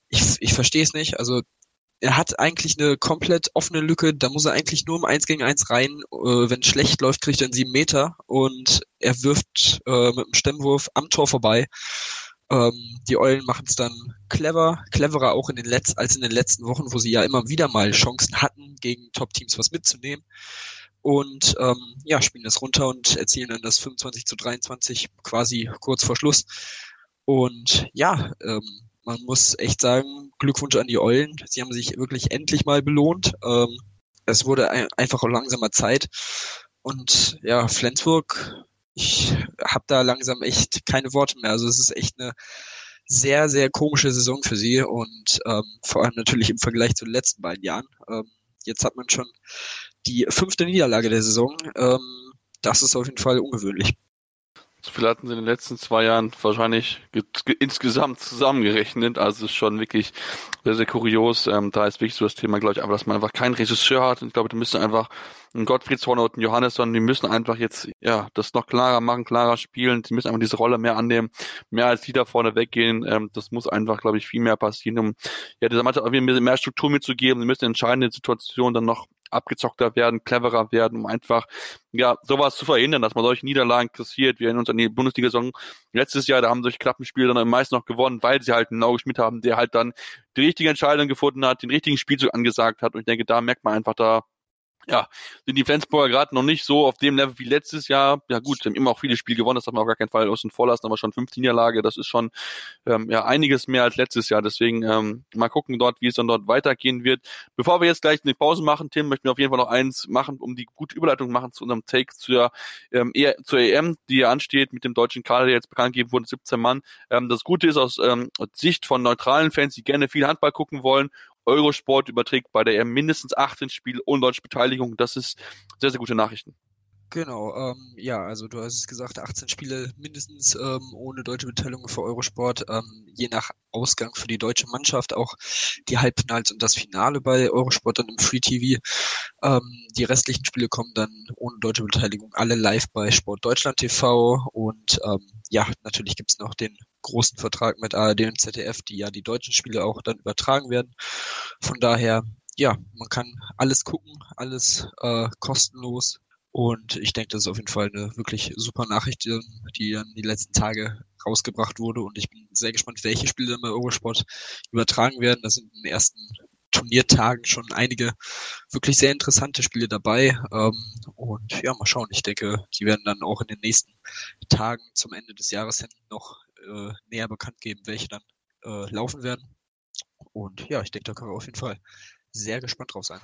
ich, 0.08 0.38
ich 0.40 0.54
verstehe 0.54 0.84
es 0.84 0.94
nicht. 0.94 1.20
Also 1.20 1.42
er 2.00 2.16
hat 2.16 2.40
eigentlich 2.40 2.80
eine 2.80 2.96
komplett 2.96 3.50
offene 3.56 3.82
Lücke, 3.82 4.14
da 4.14 4.30
muss 4.30 4.46
er 4.46 4.54
eigentlich 4.54 4.86
nur 4.86 4.96
um 4.96 5.04
eins 5.04 5.26
gegen 5.26 5.44
eins 5.44 5.70
rein. 5.70 5.90
Äh, 6.14 6.50
wenn 6.50 6.64
schlecht 6.64 7.02
läuft, 7.02 7.20
kriegt 7.20 7.42
er 7.42 7.48
einen 7.48 7.54
sieben 7.54 7.72
Meter 7.72 8.16
und 8.26 8.84
er 9.00 9.22
wirft 9.22 9.82
äh, 9.86 10.12
mit 10.12 10.20
einem 10.20 10.34
Stemmwurf 10.34 10.88
am 10.94 11.10
Tor 11.10 11.28
vorbei. 11.28 11.66
Ähm, 12.52 13.00
die 13.08 13.18
Eulen 13.18 13.46
machen 13.46 13.66
es 13.68 13.76
dann 13.76 13.94
clever, 14.30 14.84
cleverer 14.92 15.34
auch 15.34 15.50
in 15.50 15.56
den 15.56 15.66
Letz 15.66 15.94
als 15.98 16.16
in 16.16 16.22
den 16.22 16.32
letzten 16.32 16.66
Wochen, 16.66 16.92
wo 16.94 16.98
sie 17.00 17.12
ja 17.12 17.24
immer 17.24 17.48
wieder 17.48 17.68
mal 17.68 17.92
Chancen 17.92 18.42
hatten, 18.42 18.76
gegen 18.82 19.12
Top-Teams 19.14 19.58
was 19.58 19.72
mitzunehmen. 19.72 20.24
Und 21.02 21.56
ähm, 21.60 21.78
ja, 22.04 22.22
spielen 22.22 22.44
das 22.44 22.62
runter 22.62 22.88
und 22.88 23.16
erzielen 23.16 23.50
dann 23.50 23.62
das 23.62 23.78
25 23.80 24.26
zu 24.26 24.36
23 24.36 25.10
quasi 25.24 25.70
kurz 25.80 26.04
vor 26.04 26.16
Schluss. 26.16 26.46
Und 27.26 27.88
ja, 27.94 28.32
ähm, 28.44 28.64
man 29.04 29.22
muss 29.22 29.56
echt 29.60 29.82
sagen, 29.82 30.32
Glückwunsch 30.40 30.76
an 30.76 30.88
die 30.88 31.00
Eulen. 31.00 31.36
Sie 31.46 31.62
haben 31.62 31.72
sich 31.72 31.98
wirklich 31.98 32.32
endlich 32.32 32.66
mal 32.66 32.82
belohnt. 32.82 33.34
Ähm, 33.44 33.78
es 34.26 34.46
wurde 34.46 34.72
ein, 34.72 34.88
einfach 34.98 35.22
auch 35.22 35.28
langsamer 35.28 35.72
Zeit. 35.72 36.08
Und 36.82 37.40
ja, 37.44 37.68
Flensburg, 37.68 38.65
ich 38.96 39.36
habe 39.64 39.84
da 39.88 40.02
langsam 40.02 40.42
echt 40.42 40.86
keine 40.86 41.14
Worte 41.14 41.36
mehr. 41.40 41.52
Also 41.52 41.68
es 41.68 41.80
ist 41.80 41.96
echt 41.96 42.20
eine 42.20 42.32
sehr, 43.08 43.50
sehr 43.50 43.70
komische 43.70 44.12
Saison 44.12 44.42
für 44.44 44.56
sie 44.56 44.82
und 44.82 45.40
ähm, 45.46 45.64
vor 45.86 46.04
allem 46.04 46.14
natürlich 46.16 46.50
im 46.50 46.58
Vergleich 46.58 46.96
zu 46.96 47.06
den 47.06 47.14
letzten 47.14 47.42
beiden 47.42 47.64
Jahren. 47.64 47.86
Ähm, 48.10 48.24
jetzt 48.66 48.84
hat 48.84 48.96
man 48.96 49.08
schon 49.10 49.28
die 50.08 50.26
fünfte 50.30 50.66
Niederlage 50.66 51.10
der 51.10 51.22
Saison. 51.22 51.56
Ähm, 51.76 52.00
das 52.62 52.82
ist 52.82 52.96
auf 52.96 53.06
jeden 53.06 53.20
Fall 53.20 53.40
ungewöhnlich. 53.40 53.96
So 54.86 54.92
viel 54.92 55.08
hatten 55.08 55.26
sie 55.26 55.34
in 55.34 55.40
den 55.40 55.48
letzten 55.48 55.78
zwei 55.78 56.04
Jahren 56.04 56.32
wahrscheinlich 56.44 57.02
insgesamt 57.60 58.20
zusammengerechnet. 58.20 59.18
Also 59.18 59.46
ist 59.46 59.52
schon 59.56 59.80
wirklich 59.80 60.14
sehr, 60.64 60.76
sehr 60.76 60.86
kurios. 60.86 61.48
Ähm, 61.48 61.72
da 61.72 61.88
ist 61.88 62.02
wirklich 62.02 62.14
so 62.14 62.26
das 62.26 62.36
Thema, 62.36 62.60
glaube 62.60 62.74
ich, 62.74 62.84
einfach, 62.84 62.94
dass 62.94 63.08
man 63.08 63.16
einfach 63.16 63.34
keinen 63.34 63.56
Regisseur 63.56 64.08
hat. 64.08 64.22
Und 64.22 64.28
ich 64.28 64.34
glaube, 64.36 64.50
da 64.50 64.56
müsste 64.56 64.80
einfach 64.80 65.10
ein 65.56 65.66
Gottfried 65.66 66.00
Zorn 66.00 66.20
und 66.20 66.38
ein 66.38 66.42
Johannesson, 66.42 66.94
die 66.94 67.00
müssen 67.00 67.26
einfach 67.26 67.58
jetzt, 67.58 67.90
ja, 68.00 68.28
das 68.36 68.54
noch 68.54 68.68
klarer 68.68 69.02
machen, 69.02 69.26
klarer 69.26 69.58
spielen. 69.58 70.04
Die 70.04 70.14
müssen 70.14 70.28
einfach 70.28 70.40
diese 70.40 70.58
Rolle 70.58 70.78
mehr 70.78 70.98
annehmen, 70.98 71.32
mehr 71.72 71.88
als 71.88 72.02
die 72.02 72.14
da 72.14 72.24
vorne 72.24 72.54
weggehen. 72.54 73.04
Ähm, 73.08 73.32
das 73.34 73.52
muss 73.52 73.68
einfach, 73.68 74.00
glaube 74.02 74.20
ich, 74.20 74.28
viel 74.28 74.42
mehr 74.42 74.56
passieren, 74.56 75.00
um 75.00 75.16
ja, 75.62 75.68
dieser 75.68 75.82
Mannschaft 75.82 76.08
mehr, 76.12 76.22
mehr 76.22 76.58
Struktur 76.58 76.92
mitzugeben. 76.92 77.42
Sie 77.42 77.48
müssen 77.48 77.66
in 77.66 77.70
entscheidenden 77.72 78.12
Situationen 78.12 78.76
dann 78.76 78.86
noch 78.86 79.08
abgezockter 79.36 79.96
werden, 79.96 80.24
cleverer 80.24 80.72
werden, 80.72 81.00
um 81.00 81.06
einfach 81.06 81.46
ja 81.92 82.18
sowas 82.24 82.56
zu 82.56 82.66
verhindern, 82.66 83.02
dass 83.02 83.16
man 83.16 83.24
solche 83.24 83.46
Niederlagen 83.46 83.90
kassiert. 83.92 84.40
Wir 84.40 84.48
erinnern 84.48 84.62
uns 84.62 84.70
an 84.70 84.78
die 84.78 84.90
Bundesliga-Saison 84.90 85.52
letztes 85.94 86.28
Jahr, 86.28 86.42
da 86.42 86.50
haben 86.50 86.64
solche 86.64 86.78
Klappenspiele 86.78 87.34
dann 87.34 87.48
meist 87.48 87.72
noch 87.72 87.86
gewonnen, 87.86 88.22
weil 88.24 88.42
sie 88.42 88.54
halt 88.54 88.72
einen 88.72 88.80
Nauge 88.80 89.00
Schmidt 89.00 89.20
haben, 89.20 89.42
der 89.42 89.58
halt 89.58 89.76
dann 89.76 89.94
die 90.38 90.46
richtige 90.46 90.70
Entscheidung 90.70 91.08
gefunden 91.08 91.46
hat, 91.46 91.64
den 91.64 91.70
richtigen 91.70 91.98
Spielzug 91.98 92.34
angesagt 92.34 92.82
hat. 92.82 92.96
Und 92.96 93.02
ich 93.02 93.06
denke, 93.06 93.26
da 93.26 93.42
merkt 93.42 93.64
man 93.64 93.74
einfach, 93.74 93.94
da 93.94 94.24
ja, 94.88 95.08
sind 95.46 95.58
die 95.58 95.64
Flensburger 95.64 96.10
gerade 96.10 96.36
noch 96.36 96.44
nicht 96.44 96.64
so 96.64 96.86
auf 96.86 96.98
dem 96.98 97.16
Level 97.16 97.38
wie 97.38 97.46
letztes 97.46 97.88
Jahr. 97.88 98.22
Ja 98.30 98.40
gut, 98.40 98.60
sie 98.62 98.70
haben 98.70 98.76
immer 98.76 98.92
auch 98.92 99.00
viele 99.00 99.18
Spiele 99.18 99.38
gewonnen, 99.38 99.56
das 99.56 99.66
darf 99.66 99.74
man 99.74 99.82
auf 99.82 99.88
gar 99.88 99.96
keinen 99.96 100.10
Fall 100.10 100.30
außen 100.30 100.52
vor 100.52 100.68
lassen, 100.68 100.86
aber 100.86 100.98
schon 100.98 101.12
15 101.12 101.42
Niederlage, 101.42 101.82
das 101.82 101.98
ist 101.98 102.08
schon 102.08 102.32
ähm, 102.86 103.10
ja 103.10 103.26
einiges 103.26 103.68
mehr 103.68 103.84
als 103.84 103.96
letztes 103.96 104.30
Jahr. 104.30 104.42
Deswegen 104.42 104.84
ähm, 104.84 105.26
mal 105.34 105.50
gucken 105.50 105.80
dort, 105.80 106.02
wie 106.02 106.08
es 106.08 106.16
dann 106.16 106.28
dort 106.28 106.48
weitergehen 106.48 107.04
wird. 107.04 107.22
Bevor 107.56 107.82
wir 107.82 107.88
jetzt 107.88 108.02
gleich 108.02 108.20
eine 108.24 108.34
Pause 108.34 108.64
machen, 108.64 108.90
Tim, 108.90 109.08
möchten 109.08 109.26
wir 109.26 109.32
auf 109.32 109.40
jeden 109.40 109.50
Fall 109.50 109.60
noch 109.60 109.70
eins 109.70 110.08
machen, 110.08 110.38
um 110.40 110.56
die 110.56 110.68
gute 110.76 110.96
Überleitung 110.96 111.32
machen 111.32 111.52
zu 111.52 111.64
unserem 111.64 111.86
Take 111.86 112.16
zur, 112.16 112.52
ähm, 112.92 113.12
e 113.14 113.34
zur 113.44 113.60
EM, 113.60 113.98
die 114.10 114.18
ja 114.18 114.32
ansteht 114.32 114.74
mit 114.74 114.84
dem 114.84 114.94
deutschen 114.94 115.24
Kader, 115.24 115.46
der 115.46 115.56
jetzt 115.56 115.70
bekannt 115.70 115.94
gegeben 115.94 116.12
wurde, 116.12 116.28
17 116.28 116.60
Mann. 116.60 116.82
Ähm, 117.10 117.30
das 117.30 117.44
Gute 117.44 117.68
ist 117.68 117.78
aus 117.78 117.98
ähm, 117.98 118.30
Sicht 118.54 118.86
von 118.86 119.02
neutralen 119.02 119.52
Fans, 119.52 119.76
die 119.76 119.84
gerne 119.84 120.08
viel 120.08 120.28
Handball 120.28 120.52
gucken 120.52 120.84
wollen 120.84 121.10
Eurosport 121.46 122.10
überträgt 122.10 122.52
bei 122.52 122.64
der 122.64 122.80
EM 122.80 122.90
mindestens 122.90 123.36
18 123.36 123.70
Spiele 123.70 124.02
ohne 124.06 124.22
deutsche 124.22 124.42
Beteiligung. 124.42 124.98
Das 124.98 125.16
ist 125.16 125.40
sehr, 125.80 125.92
sehr 125.92 126.00
gute 126.00 126.16
Nachrichten. 126.16 126.56
Genau, 127.12 127.56
ähm, 127.56 127.94
ja, 127.98 128.26
also 128.26 128.48
du 128.48 128.62
hast 128.62 128.74
es 128.76 128.88
gesagt, 128.88 129.20
18 129.20 129.48
Spiele 129.48 129.92
mindestens 129.96 130.56
ähm, 130.56 130.82
ohne 130.94 131.24
deutsche 131.24 131.46
Beteiligung 131.48 131.88
für 131.88 132.02
Eurosport, 132.02 132.66
ähm, 132.68 133.06
je 133.14 133.28
nach 133.32 133.52
Ausgang 133.72 134.14
für 134.16 134.28
die 134.28 134.38
deutsche 134.38 134.68
Mannschaft, 134.68 135.14
auch 135.14 135.34
die 135.88 135.98
Halbfinals 135.98 136.52
und 136.52 136.62
das 136.62 136.76
Finale 136.76 137.22
bei 137.22 137.50
Eurosport 137.50 138.00
dann 138.00 138.10
im 138.10 138.18
Free 138.18 138.40
TV. 138.40 138.82
Ähm, 139.44 139.62
die 139.98 140.04
restlichen 140.04 140.44
Spiele 140.46 140.68
kommen 140.68 140.92
dann 140.96 141.10
ohne 141.38 141.58
deutsche 141.60 141.84
Beteiligung 141.84 142.34
alle 142.34 142.56
live 142.56 142.86
bei 142.92 143.12
Sport 143.12 143.46
Deutschland 143.46 143.78
TV 143.78 144.40
und 144.52 145.00
ähm, 145.06 145.26
ja, 145.50 145.68
natürlich 145.84 146.16
gibt's 146.16 146.40
noch 146.40 146.54
den 146.56 146.76
großen 147.04 147.38
Vertrag 147.38 147.78
mit 147.80 147.94
ARD 147.96 148.22
und 148.22 148.42
ZDF, 148.42 148.82
die 148.82 148.98
ja 148.98 149.12
die 149.12 149.22
deutschen 149.24 149.54
Spiele 149.54 149.86
auch 149.86 150.02
dann 150.02 150.18
übertragen 150.18 150.70
werden. 150.70 150.94
Von 151.62 151.80
daher, 151.80 152.24
ja, 152.58 152.78
man 152.94 153.10
kann 153.10 153.32
alles 153.58 153.84
gucken, 153.84 154.14
alles 154.38 154.88
äh, 155.02 155.30
kostenlos. 155.40 156.20
Und 156.58 156.96
ich 156.96 157.12
denke, 157.12 157.28
das 157.32 157.42
ist 157.42 157.48
auf 157.48 157.58
jeden 157.58 157.68
Fall 157.68 157.92
eine 157.94 158.16
wirklich 158.16 158.54
super 158.56 158.86
Nachricht, 158.86 159.26
die, 159.26 159.92
dann 159.92 160.14
die 160.16 160.22
letzten 160.22 160.54
Tage 160.54 161.04
rausgebracht 161.26 161.80
wurde. 161.80 162.00
Und 162.00 162.18
ich 162.18 162.30
bin 162.30 162.48
sehr 162.54 162.72
gespannt, 162.72 163.04
welche 163.04 163.28
Spiele 163.28 163.52
dann 163.52 163.62
bei 163.62 163.68
Eurosport 163.68 164.24
übertragen 164.72 165.20
werden. 165.20 165.42
Da 165.44 165.50
sind 165.50 165.66
in 165.74 165.82
den 165.82 165.92
ersten 165.92 166.18
Turniertagen 166.72 167.44
schon 167.44 167.70
einige 167.74 168.14
wirklich 168.72 168.96
sehr 168.98 169.12
interessante 169.12 169.64
Spiele 169.64 169.90
dabei. 169.90 170.40
Ähm, 170.54 170.72
und 171.16 171.62
ja, 171.62 171.74
mal 171.74 171.86
schauen. 171.86 172.08
Ich 172.12 172.24
denke, 172.24 172.64
die 172.80 172.86
werden 172.86 173.04
dann 173.04 173.22
auch 173.22 173.42
in 173.42 173.48
den 173.48 173.60
nächsten 173.60 173.92
Tagen 174.48 174.84
zum 174.94 175.12
Ende 175.12 175.34
des 175.34 175.52
Jahres 175.52 175.80
hin 175.80 175.90
noch 176.10 176.38
äh, 176.66 176.94
näher 177.08 177.28
bekannt 177.28 177.60
geben, 177.60 177.82
welche 177.84 178.08
dann 178.08 178.24
äh, 178.64 178.90
laufen 178.94 179.24
werden. 179.24 179.58
Und 180.32 180.70
ja, 180.70 180.82
ich 180.82 180.92
denke, 180.92 181.12
da 181.12 181.14
können 181.16 181.32
wir 181.32 181.36
auf 181.36 181.48
jeden 181.48 181.60
Fall 181.60 181.82
sehr 182.32 182.62
gespannt 182.62 182.94
drauf 182.94 183.04
sein. 183.04 183.20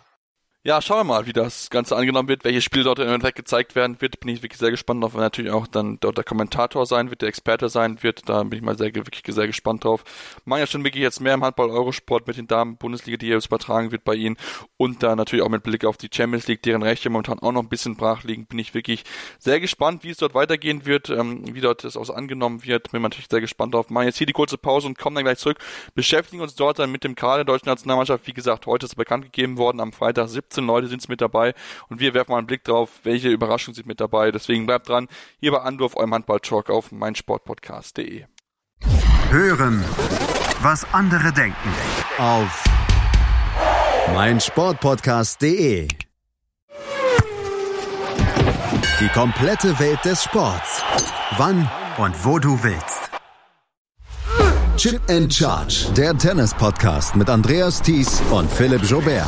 Ja, 0.64 0.80
schauen 0.80 1.00
wir 1.00 1.04
mal, 1.06 1.26
wie 1.26 1.34
das 1.34 1.72
Ganze 1.72 1.96
angenommen 1.96 2.30
wird, 2.30 2.44
welche 2.44 2.62
Spiele 2.62 2.84
dort 2.84 3.00
im 3.00 3.08
Endeffekt 3.08 3.36
gezeigt 3.36 3.74
werden 3.74 4.00
wird. 4.00 4.20
Bin 4.20 4.30
ich 4.30 4.44
wirklich 4.44 4.60
sehr 4.60 4.70
gespannt 4.70 5.04
drauf, 5.04 5.16
wenn 5.16 5.22
natürlich 5.22 5.50
auch 5.50 5.66
dann 5.66 5.98
dort 6.02 6.18
der 6.18 6.24
Kommentator 6.24 6.86
sein 6.86 7.10
wird, 7.10 7.24
der 7.24 7.30
Experte 7.30 7.68
sein 7.68 8.04
wird. 8.04 8.30
Da 8.30 8.44
bin 8.44 8.60
ich 8.60 8.62
mal 8.62 8.78
sehr, 8.78 8.94
wirklich 8.94 9.24
sehr 9.26 9.48
gespannt 9.48 9.84
drauf. 9.86 10.04
Man 10.46 10.60
ja 10.60 10.68
schon 10.68 10.84
wirklich 10.84 11.02
jetzt 11.02 11.20
mehr 11.20 11.34
im 11.34 11.44
Handball-Eurosport 11.44 12.28
mit 12.28 12.38
den 12.38 12.46
Damen 12.46 12.78
Bundesliga, 12.78 13.18
die 13.18 13.30
jetzt 13.30 13.48
übertragen 13.48 13.92
wird 13.92 14.04
bei 14.04 14.14
ihnen. 14.14 14.38
Und 14.78 15.02
da 15.02 15.16
natürlich 15.16 15.44
auch 15.44 15.50
mit 15.50 15.64
Blick 15.64 15.84
auf 15.84 15.98
die 15.98 16.10
Champions 16.14 16.46
League, 16.46 16.62
deren 16.62 16.84
Rechte 16.84 17.10
momentan 17.10 17.40
auch 17.40 17.52
noch 17.52 17.64
ein 17.64 17.70
bisschen 17.70 17.98
brach 17.98 18.24
liegen, 18.24 18.46
bin 18.46 18.60
ich 18.60 18.76
wirklich 18.76 19.04
sehr 19.40 19.60
gespannt, 19.60 20.04
wie 20.04 20.12
es 20.12 20.18
dort 20.18 20.36
weitergehen 20.36 20.86
wird, 20.86 21.10
ähm, 21.10 21.56
wie 21.56 21.62
dort 21.62 21.84
das 21.84 21.98
auch 21.98 22.12
angenommen 22.12 22.64
wird. 22.64 22.92
Bin 22.92 23.02
natürlich 23.02 23.30
sehr 23.32 23.42
gespannt 23.42 23.74
drauf. 23.74 23.90
Machen 23.90 24.06
jetzt 24.06 24.20
hier 24.20 24.28
die 24.28 24.34
kurze 24.34 24.60
Pause 24.60 24.86
und 24.86 25.00
kommen 25.00 25.16
dann 25.16 25.26
gleich 25.26 25.40
zurück. 25.40 25.58
Beschäftigen 25.96 26.44
uns 26.44 26.54
dort 26.54 26.78
dann 26.78 26.92
mit 26.92 27.04
dem 27.04 27.16
Kader 27.16 27.46
der 27.46 27.46
deutschen 27.46 27.70
Nationalmannschaft. 27.70 28.28
Wie 28.28 28.34
gesagt, 28.34 28.68
heute 28.68 28.86
ist 28.86 28.94
bekannt 28.94 29.24
gegeben 29.24 29.58
worden, 29.58 29.80
am 29.80 29.92
Freitag 29.92 30.30
17 30.52 30.66
Leute 30.66 30.88
sind 30.88 31.02
es 31.02 31.08
mit 31.08 31.22
dabei 31.22 31.54
und 31.90 32.00
wir 32.00 32.14
werfen 32.14 32.32
mal 32.32 32.38
einen 32.38 32.48
Blick 32.48 32.64
drauf, 32.64 32.90
welche 33.04 33.30
Überraschungen 33.30 33.76
sind 33.76 33.88
mit 33.88 34.00
dabei. 34.00 34.32
Deswegen 34.32 34.66
bleibt 34.66 34.90
dran, 34.90 35.08
hier 35.40 35.52
bei 35.52 35.62
Andorf, 35.62 35.96
eurem 35.96 36.14
Handball-Talk 36.14 36.70
auf 36.70 36.92
meinsportpodcast.de. 36.92 38.26
Hören, 39.30 39.84
was 40.62 40.86
andere 40.94 41.32
denken 41.32 41.74
auf 42.18 42.64
meinsportpodcast.de. 44.14 45.88
Die 49.00 49.10
komplette 49.10 49.80
Welt 49.80 50.04
des 50.06 50.24
Sports. 50.24 50.84
Wann 51.38 51.70
und 51.98 52.26
wo 52.26 52.38
du 52.38 52.62
willst. 52.62 53.10
Chip 54.78 55.02
and 55.10 55.34
Charge, 55.34 55.88
der 55.96 56.18
Tennis-Podcast 56.18 57.16
mit 57.16 57.30
Andreas 57.30 57.82
Thies 57.82 58.22
und 58.32 58.52
Philipp 58.52 58.84
Jobert. 58.84 59.28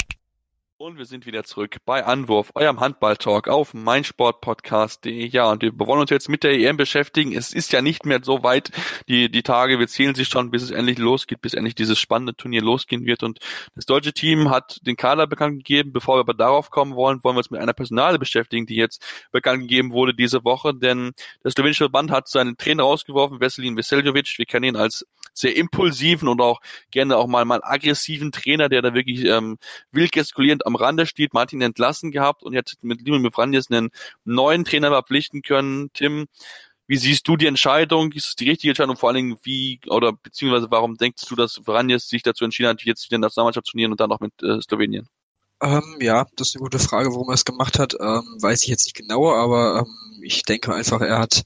Und 0.91 0.97
wir 0.97 1.05
sind 1.05 1.25
wieder 1.25 1.45
zurück 1.45 1.77
bei 1.85 2.03
Anwurf, 2.03 2.51
eurem 2.53 2.81
Handball-Talk 2.81 3.47
auf 3.47 3.73
meinsportpodcast.de. 3.73 5.25
Ja, 5.25 5.49
und 5.49 5.63
wir 5.63 5.71
wollen 5.79 6.01
uns 6.01 6.09
jetzt 6.09 6.27
mit 6.27 6.43
der 6.43 6.51
EM 6.51 6.75
beschäftigen. 6.75 7.31
Es 7.31 7.53
ist 7.53 7.71
ja 7.71 7.81
nicht 7.81 8.05
mehr 8.05 8.19
so 8.21 8.43
weit, 8.43 8.71
die, 9.07 9.31
die 9.31 9.41
Tage, 9.41 9.79
wir 9.79 9.87
zählen 9.87 10.15
sich 10.15 10.27
schon, 10.27 10.51
bis 10.51 10.63
es 10.63 10.71
endlich 10.71 10.97
losgeht, 10.97 11.39
bis 11.39 11.53
endlich 11.53 11.75
dieses 11.75 11.97
spannende 11.97 12.35
Turnier 12.35 12.61
losgehen 12.61 13.05
wird. 13.05 13.23
Und 13.23 13.39
das 13.73 13.85
deutsche 13.85 14.11
Team 14.11 14.49
hat 14.49 14.85
den 14.85 14.97
Kader 14.97 15.27
bekannt 15.27 15.59
gegeben. 15.59 15.93
Bevor 15.93 16.17
wir 16.17 16.21
aber 16.21 16.33
darauf 16.33 16.71
kommen 16.71 16.93
wollen, 16.93 17.23
wollen 17.23 17.35
wir 17.35 17.39
uns 17.39 17.51
mit 17.51 17.61
einer 17.61 17.71
Personale 17.71 18.19
beschäftigen, 18.19 18.65
die 18.65 18.75
jetzt 18.75 19.01
bekannt 19.31 19.61
gegeben 19.61 19.93
wurde 19.93 20.13
diese 20.13 20.43
Woche. 20.43 20.73
Denn 20.73 21.13
der 21.41 21.51
slowenische 21.51 21.85
Verband 21.85 22.11
hat 22.11 22.27
seinen 22.27 22.57
Trainer 22.57 22.83
rausgeworfen, 22.83 23.39
Veselin 23.39 23.77
Veseljovic. 23.77 24.37
Wir 24.37 24.45
kennen 24.45 24.65
ihn 24.65 24.75
als 24.75 25.05
sehr 25.33 25.55
impulsiven 25.55 26.27
und 26.27 26.41
auch 26.41 26.59
gerne 26.91 27.15
auch 27.15 27.27
mal 27.27 27.45
mal 27.45 27.61
aggressiven 27.63 28.33
Trainer, 28.33 28.67
der 28.67 28.81
da 28.81 28.93
wirklich 28.93 29.23
ähm, 29.23 29.57
wild 29.93 30.11
gestikulierend 30.11 30.65
am 30.65 30.75
Rande 30.81 31.05
steht. 31.05 31.33
Martin 31.33 31.61
entlassen 31.61 32.11
gehabt 32.11 32.43
und 32.43 32.53
jetzt 32.53 32.83
mit 32.83 33.01
Limon 33.01 33.23
Befranjes 33.23 33.69
einen 33.69 33.91
neuen 34.25 34.65
Trainer 34.65 34.89
verpflichten 34.89 35.41
können. 35.41 35.89
Tim, 35.93 36.27
wie 36.87 36.97
siehst 36.97 37.27
du 37.27 37.37
die 37.37 37.45
Entscheidung? 37.45 38.11
Ist 38.11 38.27
es 38.27 38.35
die 38.35 38.49
richtige 38.49 38.71
Entscheidung? 38.71 38.97
Vor 38.97 39.09
allen 39.09 39.15
Dingen, 39.15 39.37
wie 39.43 39.79
oder 39.87 40.11
beziehungsweise 40.11 40.69
warum 40.69 40.97
denkst 40.97 41.23
du, 41.27 41.35
dass 41.35 41.61
Vranjes 41.63 42.09
sich 42.09 42.23
dazu 42.23 42.43
entschieden 42.43 42.69
hat, 42.69 42.83
jetzt 42.83 43.05
wieder 43.05 43.15
in 43.15 43.21
das 43.21 43.29
Nationalmannschaft 43.31 43.67
zu 43.67 43.71
turnieren 43.71 43.91
und 43.91 44.01
dann 44.01 44.11
auch 44.11 44.19
mit 44.19 44.33
äh, 44.43 44.61
Slowenien? 44.61 45.07
Ähm, 45.61 45.97
ja, 46.01 46.25
das 46.35 46.49
ist 46.49 46.55
eine 46.55 46.63
gute 46.63 46.79
Frage, 46.79 47.11
warum 47.11 47.29
er 47.29 47.35
es 47.35 47.45
gemacht 47.45 47.77
hat. 47.77 47.93
Ähm, 47.93 48.23
weiß 48.41 48.63
ich 48.63 48.69
jetzt 48.69 48.85
nicht 48.85 48.95
genauer, 48.95 49.35
aber 49.37 49.85
ähm, 49.85 50.21
ich 50.23 50.43
denke 50.43 50.73
einfach, 50.73 51.01
er 51.01 51.19
hat 51.19 51.43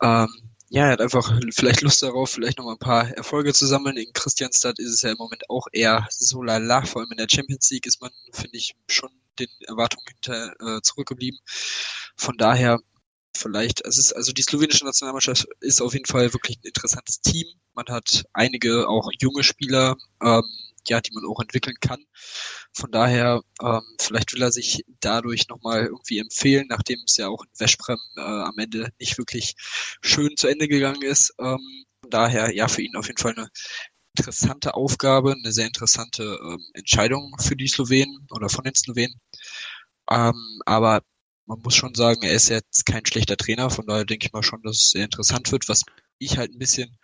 ähm, 0.00 0.28
ja, 0.70 0.86
er 0.86 0.92
hat 0.92 1.00
einfach 1.00 1.32
vielleicht 1.52 1.82
Lust 1.82 2.02
darauf, 2.02 2.30
vielleicht 2.30 2.58
noch 2.58 2.64
mal 2.64 2.72
ein 2.72 2.78
paar 2.78 3.10
Erfolge 3.10 3.52
zu 3.52 3.66
sammeln. 3.66 3.96
In 3.96 4.12
Christianstadt 4.12 4.78
ist 4.78 4.90
es 4.90 5.02
ja 5.02 5.10
im 5.10 5.18
Moment 5.18 5.48
auch 5.50 5.66
eher 5.72 6.06
so 6.10 6.42
lala. 6.42 6.84
Vor 6.84 7.02
allem 7.02 7.10
in 7.12 7.18
der 7.18 7.28
Champions 7.30 7.70
League 7.70 7.86
ist 7.86 8.00
man, 8.00 8.10
finde 8.32 8.56
ich, 8.56 8.74
schon 8.88 9.10
den 9.38 9.48
Erwartungen 9.66 10.04
hinter 10.06 10.54
äh, 10.60 10.80
zurückgeblieben. 10.82 11.38
Von 12.16 12.36
daher 12.38 12.78
vielleicht, 13.36 13.84
es 13.84 13.98
ist, 13.98 14.12
also 14.14 14.32
die 14.32 14.42
slowenische 14.42 14.84
Nationalmannschaft 14.84 15.46
ist 15.60 15.80
auf 15.80 15.92
jeden 15.92 16.06
Fall 16.06 16.32
wirklich 16.32 16.58
ein 16.58 16.66
interessantes 16.66 17.20
Team. 17.20 17.46
Man 17.74 17.86
hat 17.86 18.24
einige 18.32 18.88
auch 18.88 19.10
junge 19.20 19.42
Spieler, 19.42 19.96
ähm, 20.22 20.44
ja, 20.86 21.00
die 21.00 21.12
man 21.12 21.24
auch 21.24 21.40
entwickeln 21.40 21.76
kann. 21.80 22.04
Von 22.76 22.90
daher, 22.90 23.40
ähm, 23.62 23.82
vielleicht 24.00 24.32
will 24.34 24.42
er 24.42 24.52
sich 24.52 24.84
dadurch 25.00 25.48
nochmal 25.48 25.84
irgendwie 25.86 26.18
empfehlen, 26.18 26.66
nachdem 26.68 26.98
es 27.06 27.16
ja 27.16 27.28
auch 27.28 27.44
in 27.44 27.50
Veszprem 27.54 27.98
äh, 28.16 28.20
am 28.20 28.58
Ende 28.58 28.90
nicht 28.98 29.16
wirklich 29.16 29.54
schön 30.02 30.36
zu 30.36 30.48
Ende 30.48 30.66
gegangen 30.68 31.02
ist. 31.02 31.32
Ähm, 31.38 31.84
von 32.02 32.10
daher, 32.10 32.54
ja, 32.54 32.68
für 32.68 32.82
ihn 32.82 32.96
auf 32.96 33.06
jeden 33.06 33.18
Fall 33.20 33.34
eine 33.36 33.48
interessante 34.16 34.74
Aufgabe, 34.74 35.32
eine 35.32 35.52
sehr 35.52 35.66
interessante 35.66 36.38
ähm, 36.42 36.64
Entscheidung 36.74 37.32
für 37.40 37.56
die 37.56 37.68
Slowenen 37.68 38.26
oder 38.30 38.48
von 38.48 38.64
den 38.64 38.74
Slowenen. 38.74 39.20
Ähm, 40.10 40.60
aber 40.66 41.02
man 41.46 41.60
muss 41.60 41.74
schon 41.74 41.94
sagen, 41.94 42.22
er 42.22 42.32
ist 42.34 42.48
jetzt 42.48 42.86
kein 42.86 43.04
schlechter 43.06 43.36
Trainer, 43.36 43.70
von 43.70 43.86
daher 43.86 44.04
denke 44.04 44.26
ich 44.26 44.32
mal 44.32 44.42
schon, 44.42 44.62
dass 44.62 44.80
es 44.80 44.90
sehr 44.90 45.04
interessant 45.04 45.50
wird. 45.52 45.68
Was 45.68 45.82
ich 46.18 46.38
halt 46.38 46.52
ein 46.52 46.58
bisschen 46.58 46.96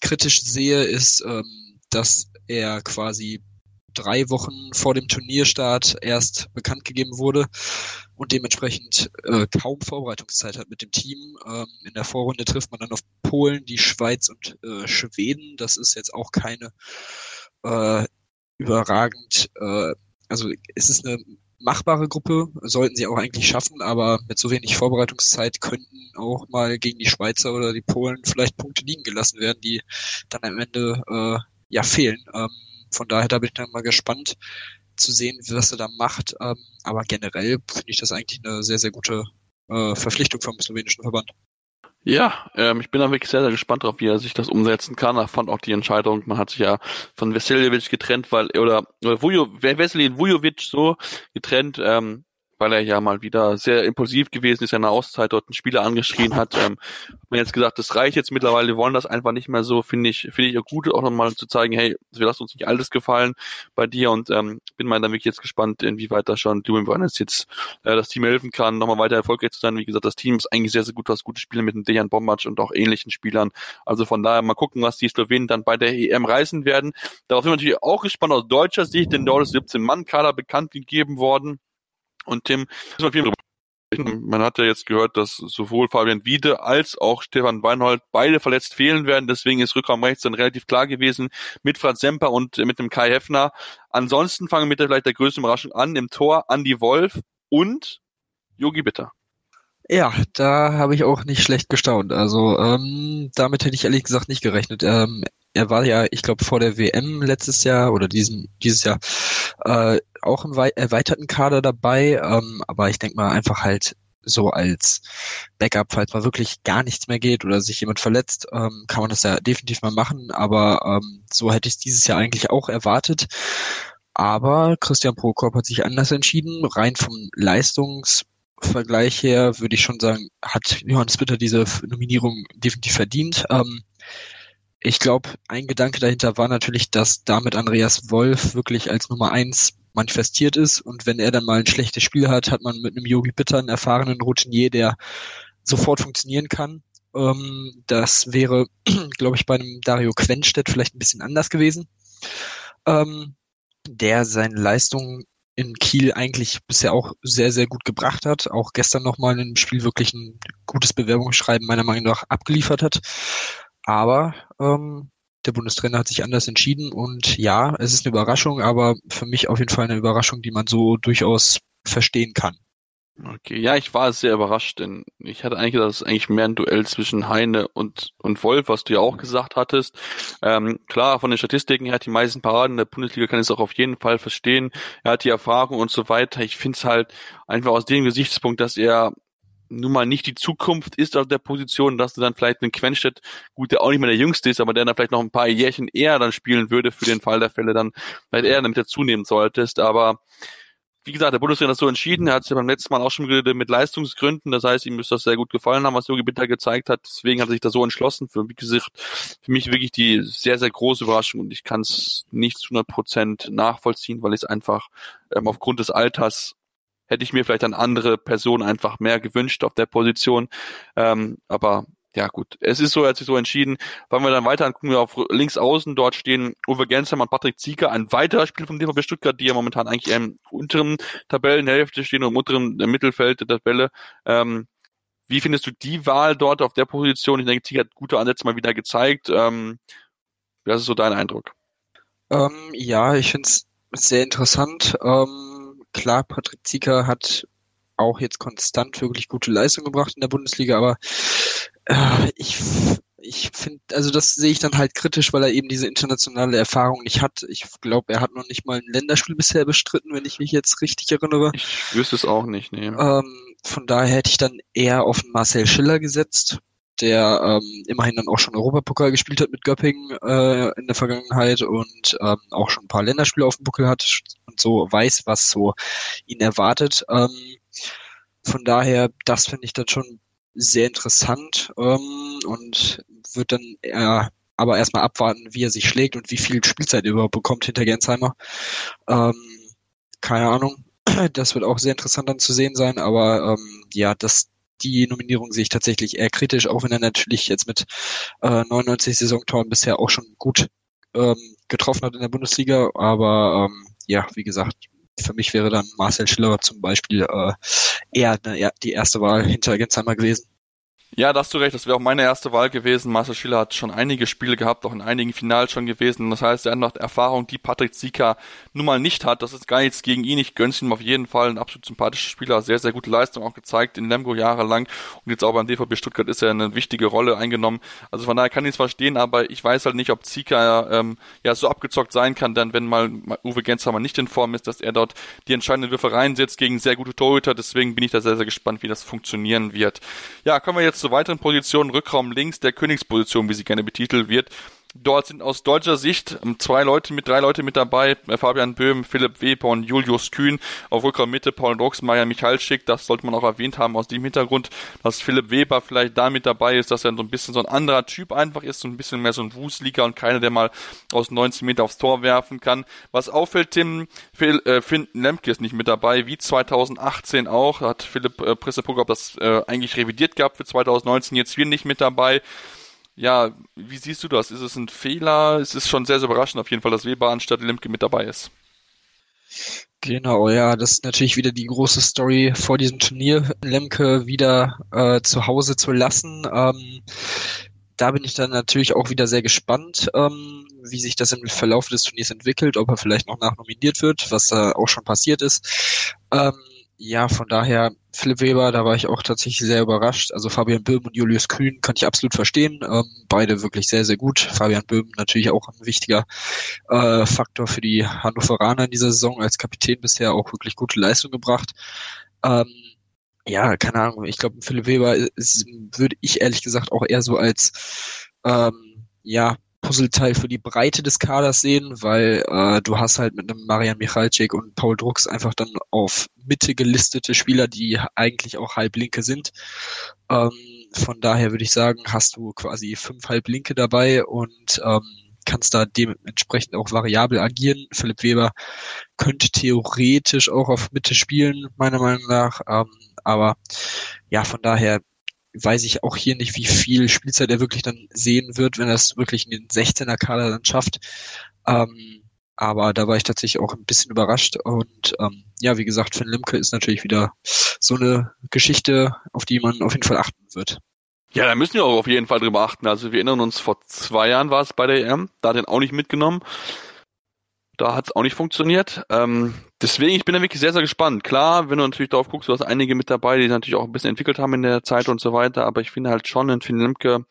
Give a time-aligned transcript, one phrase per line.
[0.00, 3.42] kritisch sehe, ist, ähm, dass er quasi
[3.94, 7.46] drei Wochen vor dem Turnierstart erst bekannt gegeben wurde
[8.14, 11.36] und dementsprechend äh, kaum Vorbereitungszeit hat mit dem Team.
[11.46, 15.56] Ähm, in der Vorrunde trifft man dann auf Polen, die Schweiz und äh, Schweden.
[15.56, 16.72] Das ist jetzt auch keine
[17.64, 18.04] äh,
[18.58, 19.92] überragend, äh,
[20.28, 21.18] also es ist eine
[21.60, 26.78] machbare Gruppe, sollten sie auch eigentlich schaffen, aber mit so wenig Vorbereitungszeit könnten auch mal
[26.78, 29.82] gegen die Schweizer oder die Polen vielleicht Punkte liegen gelassen werden, die
[30.28, 32.24] dann am Ende äh, ja fehlen.
[32.34, 32.48] Ähm,
[32.90, 34.36] von daher da bin ich dann mal gespannt
[34.96, 36.34] zu sehen, was er da macht.
[36.40, 39.24] Ähm, aber generell finde ich das eigentlich eine sehr, sehr gute
[39.68, 41.30] äh, Verpflichtung vom slowenischen Verband.
[42.02, 44.96] Ja, ähm, ich bin da wirklich sehr, sehr gespannt drauf, wie er sich das umsetzen
[44.96, 45.16] kann.
[45.16, 46.78] Er fand auch die Entscheidung, man hat sich ja
[47.14, 50.96] von Veseljevic getrennt, weil, oder, oder Vujo, Veselin Vujovic so
[51.34, 52.24] getrennt, ähm,
[52.60, 55.82] weil er ja mal wieder sehr impulsiv gewesen ist, in einer Auszeit dort einen Spieler
[55.82, 56.54] angeschrien hat.
[56.54, 56.76] Ähm,
[57.08, 59.82] hat man jetzt gesagt, das reicht jetzt mittlerweile, wir wollen das einfach nicht mehr so,
[59.82, 62.68] finde ich, finde ich auch gut, auch nochmal zu zeigen, hey, wir lassen uns nicht
[62.68, 63.32] alles gefallen
[63.74, 67.46] bei dir und ähm, bin mal wirklich jetzt gespannt, inwieweit da schon Doom Warners jetzt
[67.84, 69.78] äh, das Team helfen kann, nochmal weiter erfolgreich zu sein.
[69.78, 72.10] Wie gesagt, das Team ist eigentlich sehr, sehr gut, hast gute Spieler mit dem Dejan
[72.10, 73.50] Bombac und auch ähnlichen Spielern.
[73.86, 76.92] Also von daher mal gucken, was die Slowenen dann bei der EM reisen werden.
[77.26, 81.16] Darauf sind wir natürlich auch gespannt aus deutscher Sicht, denn dort ist 17-Mann-Kader bekannt gegeben
[81.16, 81.58] worden.
[82.24, 82.66] Und Tim,
[83.96, 88.74] man hat ja jetzt gehört, dass sowohl Fabian Wiede als auch Stefan Weinhold beide verletzt
[88.74, 89.26] fehlen werden.
[89.26, 91.28] Deswegen ist Rückraum rechts dann relativ klar gewesen
[91.62, 93.52] mit Franz Semper und mit dem Kai Heffner.
[93.90, 95.96] Ansonsten fangen wir mit der vielleicht der größten Überraschung an.
[95.96, 98.00] Im Tor Andy Wolf und
[98.56, 99.12] Yogi Bitter.
[99.88, 102.12] Ja, da habe ich auch nicht schlecht gestaunt.
[102.12, 104.84] Also ähm, damit hätte ich ehrlich gesagt nicht gerechnet.
[104.84, 108.98] Ähm, er war ja, ich glaube, vor der WM letztes Jahr oder diesem, dieses Jahr
[109.64, 115.02] äh, auch im erweiterten Kader dabei, ähm, aber ich denke mal einfach halt so als
[115.58, 119.10] Backup, falls mal wirklich gar nichts mehr geht oder sich jemand verletzt, ähm, kann man
[119.10, 122.68] das ja definitiv mal machen, aber ähm, so hätte ich es dieses Jahr eigentlich auch
[122.68, 123.26] erwartet.
[124.14, 130.28] Aber Christian Prokop hat sich anders entschieden, rein vom Leistungsvergleich her würde ich schon sagen,
[130.42, 133.44] hat Johannes Bitter diese Nominierung definitiv verdient.
[133.50, 133.82] Ähm,
[134.80, 139.74] ich glaube, ein Gedanke dahinter war natürlich, dass damit Andreas Wolf wirklich als Nummer eins
[139.92, 143.06] manifestiert ist und wenn er dann mal ein schlechtes Spiel hat, hat man mit einem
[143.06, 144.96] Yogi Bitter einen erfahrenen Routinier, der
[145.64, 146.82] sofort funktionieren kann.
[147.14, 148.66] Ähm, das wäre,
[149.18, 151.88] glaube ich, bei einem Dario Quenstedt vielleicht ein bisschen anders gewesen,
[152.86, 153.34] ähm,
[153.88, 155.24] der seine Leistungen
[155.56, 158.50] in Kiel eigentlich bisher auch sehr, sehr gut gebracht hat.
[158.50, 163.00] Auch gestern nochmal in einem Spiel wirklich ein gutes Bewerbungsschreiben meiner Meinung nach abgeliefert hat.
[163.84, 165.10] Aber ähm,
[165.46, 169.48] der Bundestrainer hat sich anders entschieden und ja, es ist eine Überraschung, aber für mich
[169.48, 172.56] auf jeden Fall eine Überraschung, die man so durchaus verstehen kann.
[173.22, 176.46] Okay, ja, ich war sehr überrascht, denn ich hatte eigentlich gedacht, es ist eigentlich mehr
[176.46, 179.98] ein Duell zwischen Heine und, und Wolf, was du ja auch gesagt hattest.
[180.42, 183.60] Ähm, klar, von den Statistiken her hat die meisten Paraden, der Bundesliga kann es auch
[183.60, 184.70] auf jeden Fall verstehen.
[185.04, 186.40] Er hat die Erfahrung und so weiter.
[186.40, 187.12] Ich finde es halt
[187.46, 189.12] einfach aus dem Gesichtspunkt, dass er
[189.70, 193.20] nun mal nicht die Zukunft ist auf der Position, dass du dann vielleicht einen Quenstedt,
[193.54, 195.48] gut, der auch nicht mehr der Jüngste ist, aber der dann vielleicht noch ein paar
[195.48, 197.92] Jährchen eher dann spielen würde für den Fall der Fälle dann
[198.28, 199.78] vielleicht eher damit dazu nehmen solltest.
[199.78, 200.20] Aber
[201.04, 203.10] wie gesagt, der Bundestrainer hat so entschieden, er hat es ja beim letzten Mal auch
[203.10, 206.22] schon geredet mit Leistungsgründen, das heißt, ihm müsste das sehr gut gefallen haben, was Jogi
[206.22, 208.90] Bitter gezeigt hat, deswegen hat er sich da so entschlossen, für, wie gesagt,
[209.40, 212.86] für mich wirklich die sehr, sehr große Überraschung und ich kann es nicht zu 100
[212.86, 214.88] Prozent nachvollziehen, weil ich es einfach
[215.34, 216.54] ähm, aufgrund des Alters
[217.10, 220.48] hätte ich mir vielleicht eine andere Person einfach mehr gewünscht auf der Position,
[220.96, 221.84] ähm, aber
[222.16, 223.76] ja gut, es ist so, er hat sich so entschieden.
[224.08, 227.58] Wollen wir dann weiter gucken wir auf links außen, dort stehen Uwe Gensheim und Patrick
[227.58, 230.96] Zieker, ein weiterer Spieler vom DVB Stuttgart, die ja momentan eigentlich im unteren
[231.28, 233.90] Tabellenhälfte stehen und im unteren Mittelfeld der Tabelle.
[234.26, 234.66] Ähm,
[235.28, 237.38] wie findest du die Wahl dort auf der Position?
[237.38, 239.28] Ich denke, Zieker hat gute Ansätze mal wieder gezeigt.
[239.30, 239.78] Ähm,
[240.64, 241.52] was ist so dein Eindruck?
[242.30, 244.96] Ähm, ja, ich finde es sehr interessant.
[245.02, 245.49] Ähm,
[245.92, 247.46] klar, Patrick Zieker hat
[247.96, 250.96] auch jetzt konstant wirklich gute Leistung gebracht in der Bundesliga, aber
[251.86, 252.58] äh, ich
[253.22, 257.02] ich finde, also das sehe ich dann halt kritisch, weil er eben diese internationale Erfahrung
[257.02, 257.44] nicht hat.
[257.48, 260.80] Ich glaube, er hat noch nicht mal ein Länderspiel bisher bestritten, wenn ich mich jetzt
[260.80, 261.52] richtig erinnere.
[261.54, 262.86] Ich wüsste es auch nicht, nee.
[262.86, 266.58] Ähm, von daher hätte ich dann eher auf Marcel Schiller gesetzt,
[267.00, 271.62] der ähm, immerhin dann auch schon Europapokal gespielt hat mit Göppingen äh, in der Vergangenheit
[271.62, 275.50] und ähm, auch schon ein paar Länderspiele auf dem Buckel hat und so weiß, was
[275.50, 275.74] so
[276.26, 277.04] ihn erwartet.
[277.08, 277.30] Ähm,
[278.44, 280.20] von daher, das finde ich dann schon
[280.54, 286.30] sehr interessant ähm, und wird dann eher aber erstmal abwarten, wie er sich schlägt und
[286.30, 288.34] wie viel Spielzeit er überhaupt bekommt hinter Gensheimer.
[289.08, 289.34] Ähm,
[290.20, 290.84] keine Ahnung.
[291.32, 294.48] Das wird auch sehr interessant dann zu sehen sein, aber ähm, ja, das
[294.82, 297.84] die Nominierung sehe ich tatsächlich eher kritisch, auch wenn er natürlich jetzt mit
[298.42, 300.68] äh, 99 Saisontoren bisher auch schon gut
[301.14, 301.36] ähm,
[301.68, 302.90] getroffen hat in der Bundesliga.
[302.94, 304.74] Aber ähm, ja, wie gesagt,
[305.18, 307.52] für mich wäre dann Marcel Schiller zum Beispiel äh,
[308.12, 310.46] eher eine, die erste Wahl hinter Gensheimer gewesen.
[311.16, 313.10] Ja, da hast du recht, das wäre auch meine erste Wahl gewesen.
[313.10, 316.30] Marcel Schiller hat schon einige Spiele gehabt, auch in einigen Finals schon gewesen.
[316.30, 318.36] Das heißt, er hat noch Erfahrung, die Patrick Zika
[318.74, 319.42] nun mal nicht hat.
[319.42, 320.38] Das ist gar nichts gegen ihn.
[320.38, 321.50] Ich gönn's ihm auf jeden Fall.
[321.50, 324.86] Ein absolut sympathischer Spieler, sehr, sehr gute Leistung auch gezeigt in Lemgo jahrelang.
[325.24, 327.80] Und jetzt auch beim DVB Stuttgart ist er eine wichtige Rolle eingenommen.
[328.12, 331.18] Also von daher kann ich es verstehen, aber ich weiß halt nicht, ob Zika ähm,
[331.44, 333.10] ja so abgezockt sein kann, denn wenn mal
[333.42, 335.14] Uwe Gensheimer nicht in Form ist, dass er dort
[335.48, 337.54] die entscheidenden Würfe reinsetzt gegen sehr gute Torhüter.
[337.54, 340.00] Deswegen bin ich da sehr, sehr gespannt, wie das funktionieren wird.
[340.44, 344.28] Ja, kommen wir jetzt zu weiteren Positionen, Rückraum links der Königsposition, wie sie gerne betitelt
[344.28, 344.50] wird.
[344.94, 348.74] Dort sind aus deutscher Sicht ähm, zwei Leute mit, drei Leute mit dabei, äh, Fabian
[348.74, 350.58] Böhm, Philipp Weber und Julius Kühn.
[350.90, 354.24] Auf Rückraum Mitte Paul Drucks, Maja Michalschick, das sollte man auch erwähnt haben aus dem
[354.24, 354.68] Hintergrund,
[355.04, 357.66] dass Philipp Weber vielleicht da mit dabei ist, dass er so ein bisschen so ein
[357.66, 360.72] anderer Typ einfach ist, so ein bisschen mehr so ein Wusliga und keiner, der mal
[361.12, 362.84] aus 19 Meter aufs Tor werfen kann.
[363.12, 368.02] Was auffällt, Tim, Phil, äh, Finn Lemke ist nicht mit dabei, wie 2018 auch, hat
[368.02, 372.42] Philipp äh, Pressepogop das äh, eigentlich revidiert gehabt für 2019, jetzt wir nicht mit dabei
[373.16, 374.50] ja, wie siehst du das?
[374.50, 375.58] Ist es ein Fehler?
[375.60, 378.24] Es ist schon sehr, sehr überraschend auf jeden Fall, dass Weber anstatt Lemke mit dabei
[378.24, 378.50] ist.
[380.00, 385.20] Genau, ja, das ist natürlich wieder die große Story vor diesem Turnier, Lemke wieder äh,
[385.20, 386.46] zu Hause zu lassen.
[386.50, 387.02] Ähm,
[387.96, 391.88] da bin ich dann natürlich auch wieder sehr gespannt, ähm, wie sich das im Verlauf
[391.88, 396.16] des Turniers entwickelt, ob er vielleicht noch nachnominiert wird, was da auch schon passiert ist.
[396.32, 396.54] Ähm,
[397.02, 400.32] ja, von daher Philipp Weber, da war ich auch tatsächlich sehr überrascht.
[400.32, 402.80] Also Fabian Böhm und Julius Kühn kann ich absolut verstehen.
[402.82, 404.38] Ähm, beide wirklich sehr, sehr gut.
[404.38, 406.26] Fabian Böhm natürlich auch ein wichtiger
[406.90, 411.30] äh, Faktor für die Hannoveraner in dieser Saison als Kapitän bisher auch wirklich gute Leistung
[411.30, 411.72] gebracht.
[412.44, 412.68] Ähm,
[413.46, 414.26] ja, keine Ahnung.
[414.26, 415.64] Ich glaube, Philipp Weber ist,
[415.96, 419.56] würde ich ehrlich gesagt auch eher so als ähm, ja
[419.90, 423.98] Puzzleteil für die Breite des Kaders sehen, weil äh, du hast halt mit einem Marian
[423.98, 429.50] Michalczyk und Paul Drucks einfach dann auf Mitte gelistete Spieler, die eigentlich auch Halblinke sind.
[430.30, 430.52] Ähm,
[430.92, 435.02] von daher würde ich sagen, hast du quasi fünf Halblinke dabei und ähm,
[435.44, 437.86] kannst da dementsprechend auch variabel agieren.
[437.92, 438.52] Philipp Weber
[439.16, 442.60] könnte theoretisch auch auf Mitte spielen, meiner Meinung nach.
[442.68, 442.86] Ähm,
[443.24, 443.56] aber
[444.28, 445.00] ja, von daher
[445.54, 448.94] weiß ich auch hier nicht, wie viel Spielzeit er wirklich dann sehen wird, wenn er
[448.94, 450.98] es wirklich in den 16er Kader dann schafft.
[451.66, 452.22] Ähm,
[452.56, 454.56] aber da war ich tatsächlich auch ein bisschen überrascht.
[454.62, 459.60] Und ähm, ja, wie gesagt, Finn Limke ist natürlich wieder so eine Geschichte, auf die
[459.60, 460.78] man auf jeden Fall achten wird.
[461.32, 462.86] Ja, da müssen wir auch auf jeden Fall drüber achten.
[462.86, 465.62] Also wir erinnern uns, vor zwei Jahren war es bei der EM, da hat er
[465.62, 466.40] ihn auch nicht mitgenommen.
[467.80, 469.04] Da hat es auch nicht funktioniert.
[469.08, 471.24] Ähm, deswegen, ich bin da wirklich sehr, sehr gespannt.
[471.24, 473.92] Klar, wenn du natürlich darauf guckst, du hast einige mit dabei, die natürlich auch ein
[473.92, 476.60] bisschen entwickelt haben in der Zeit und so weiter, aber ich finde halt schon, in
[476.60, 477.24] Finn Lemke,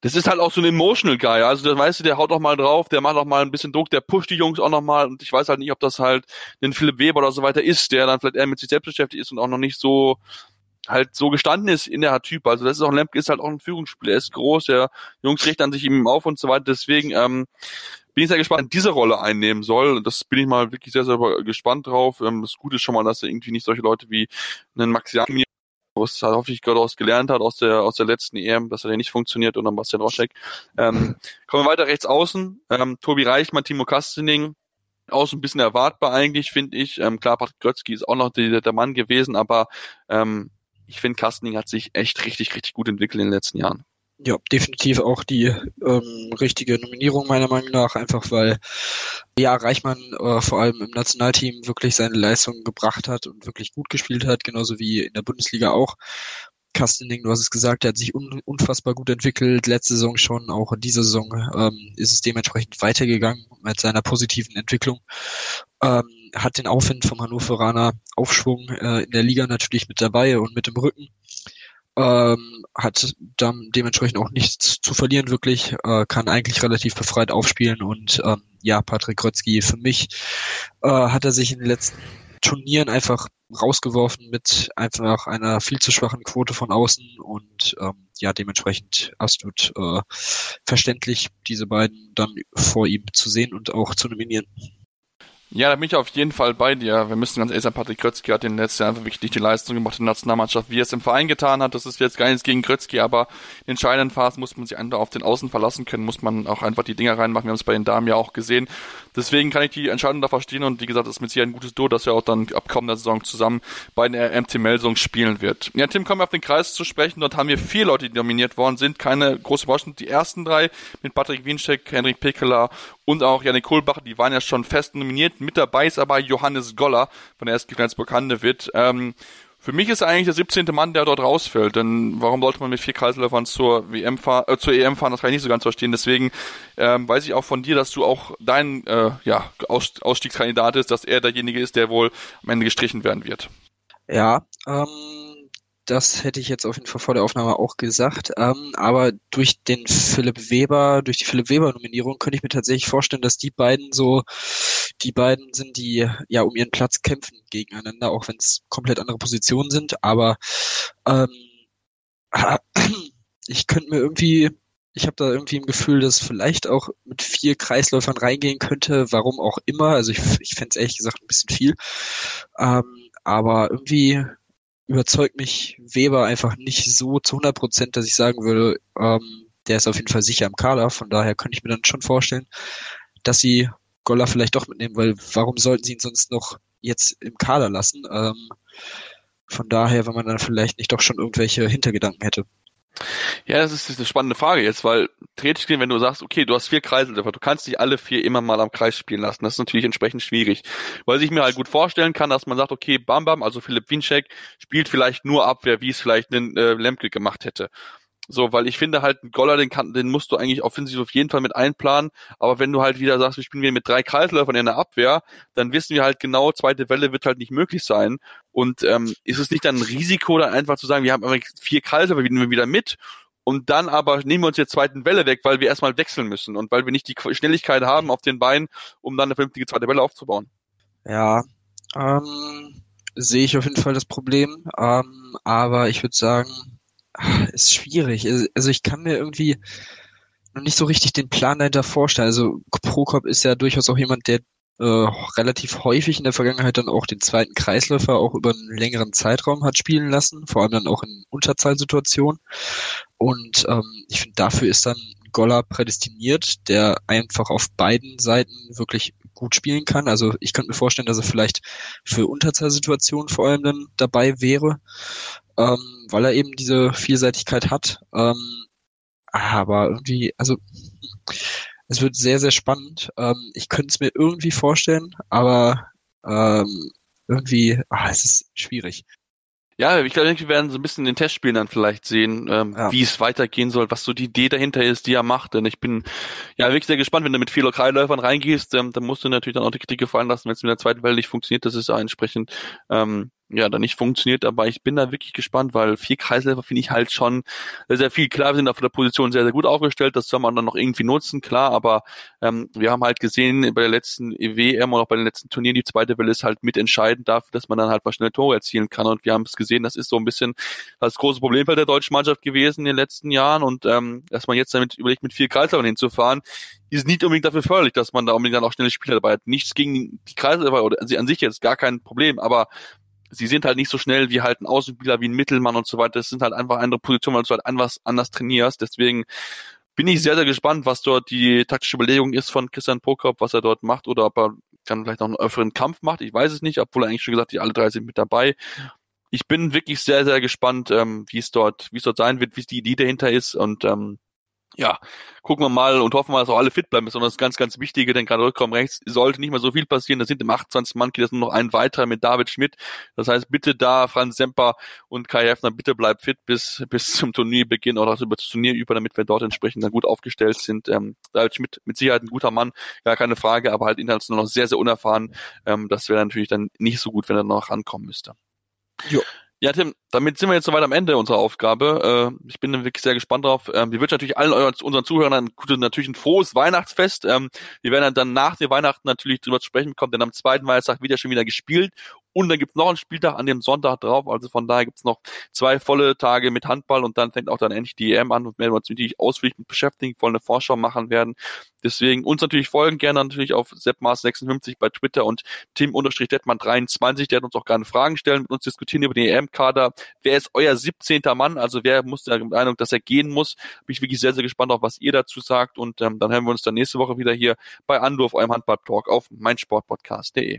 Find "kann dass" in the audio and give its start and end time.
202.12-202.46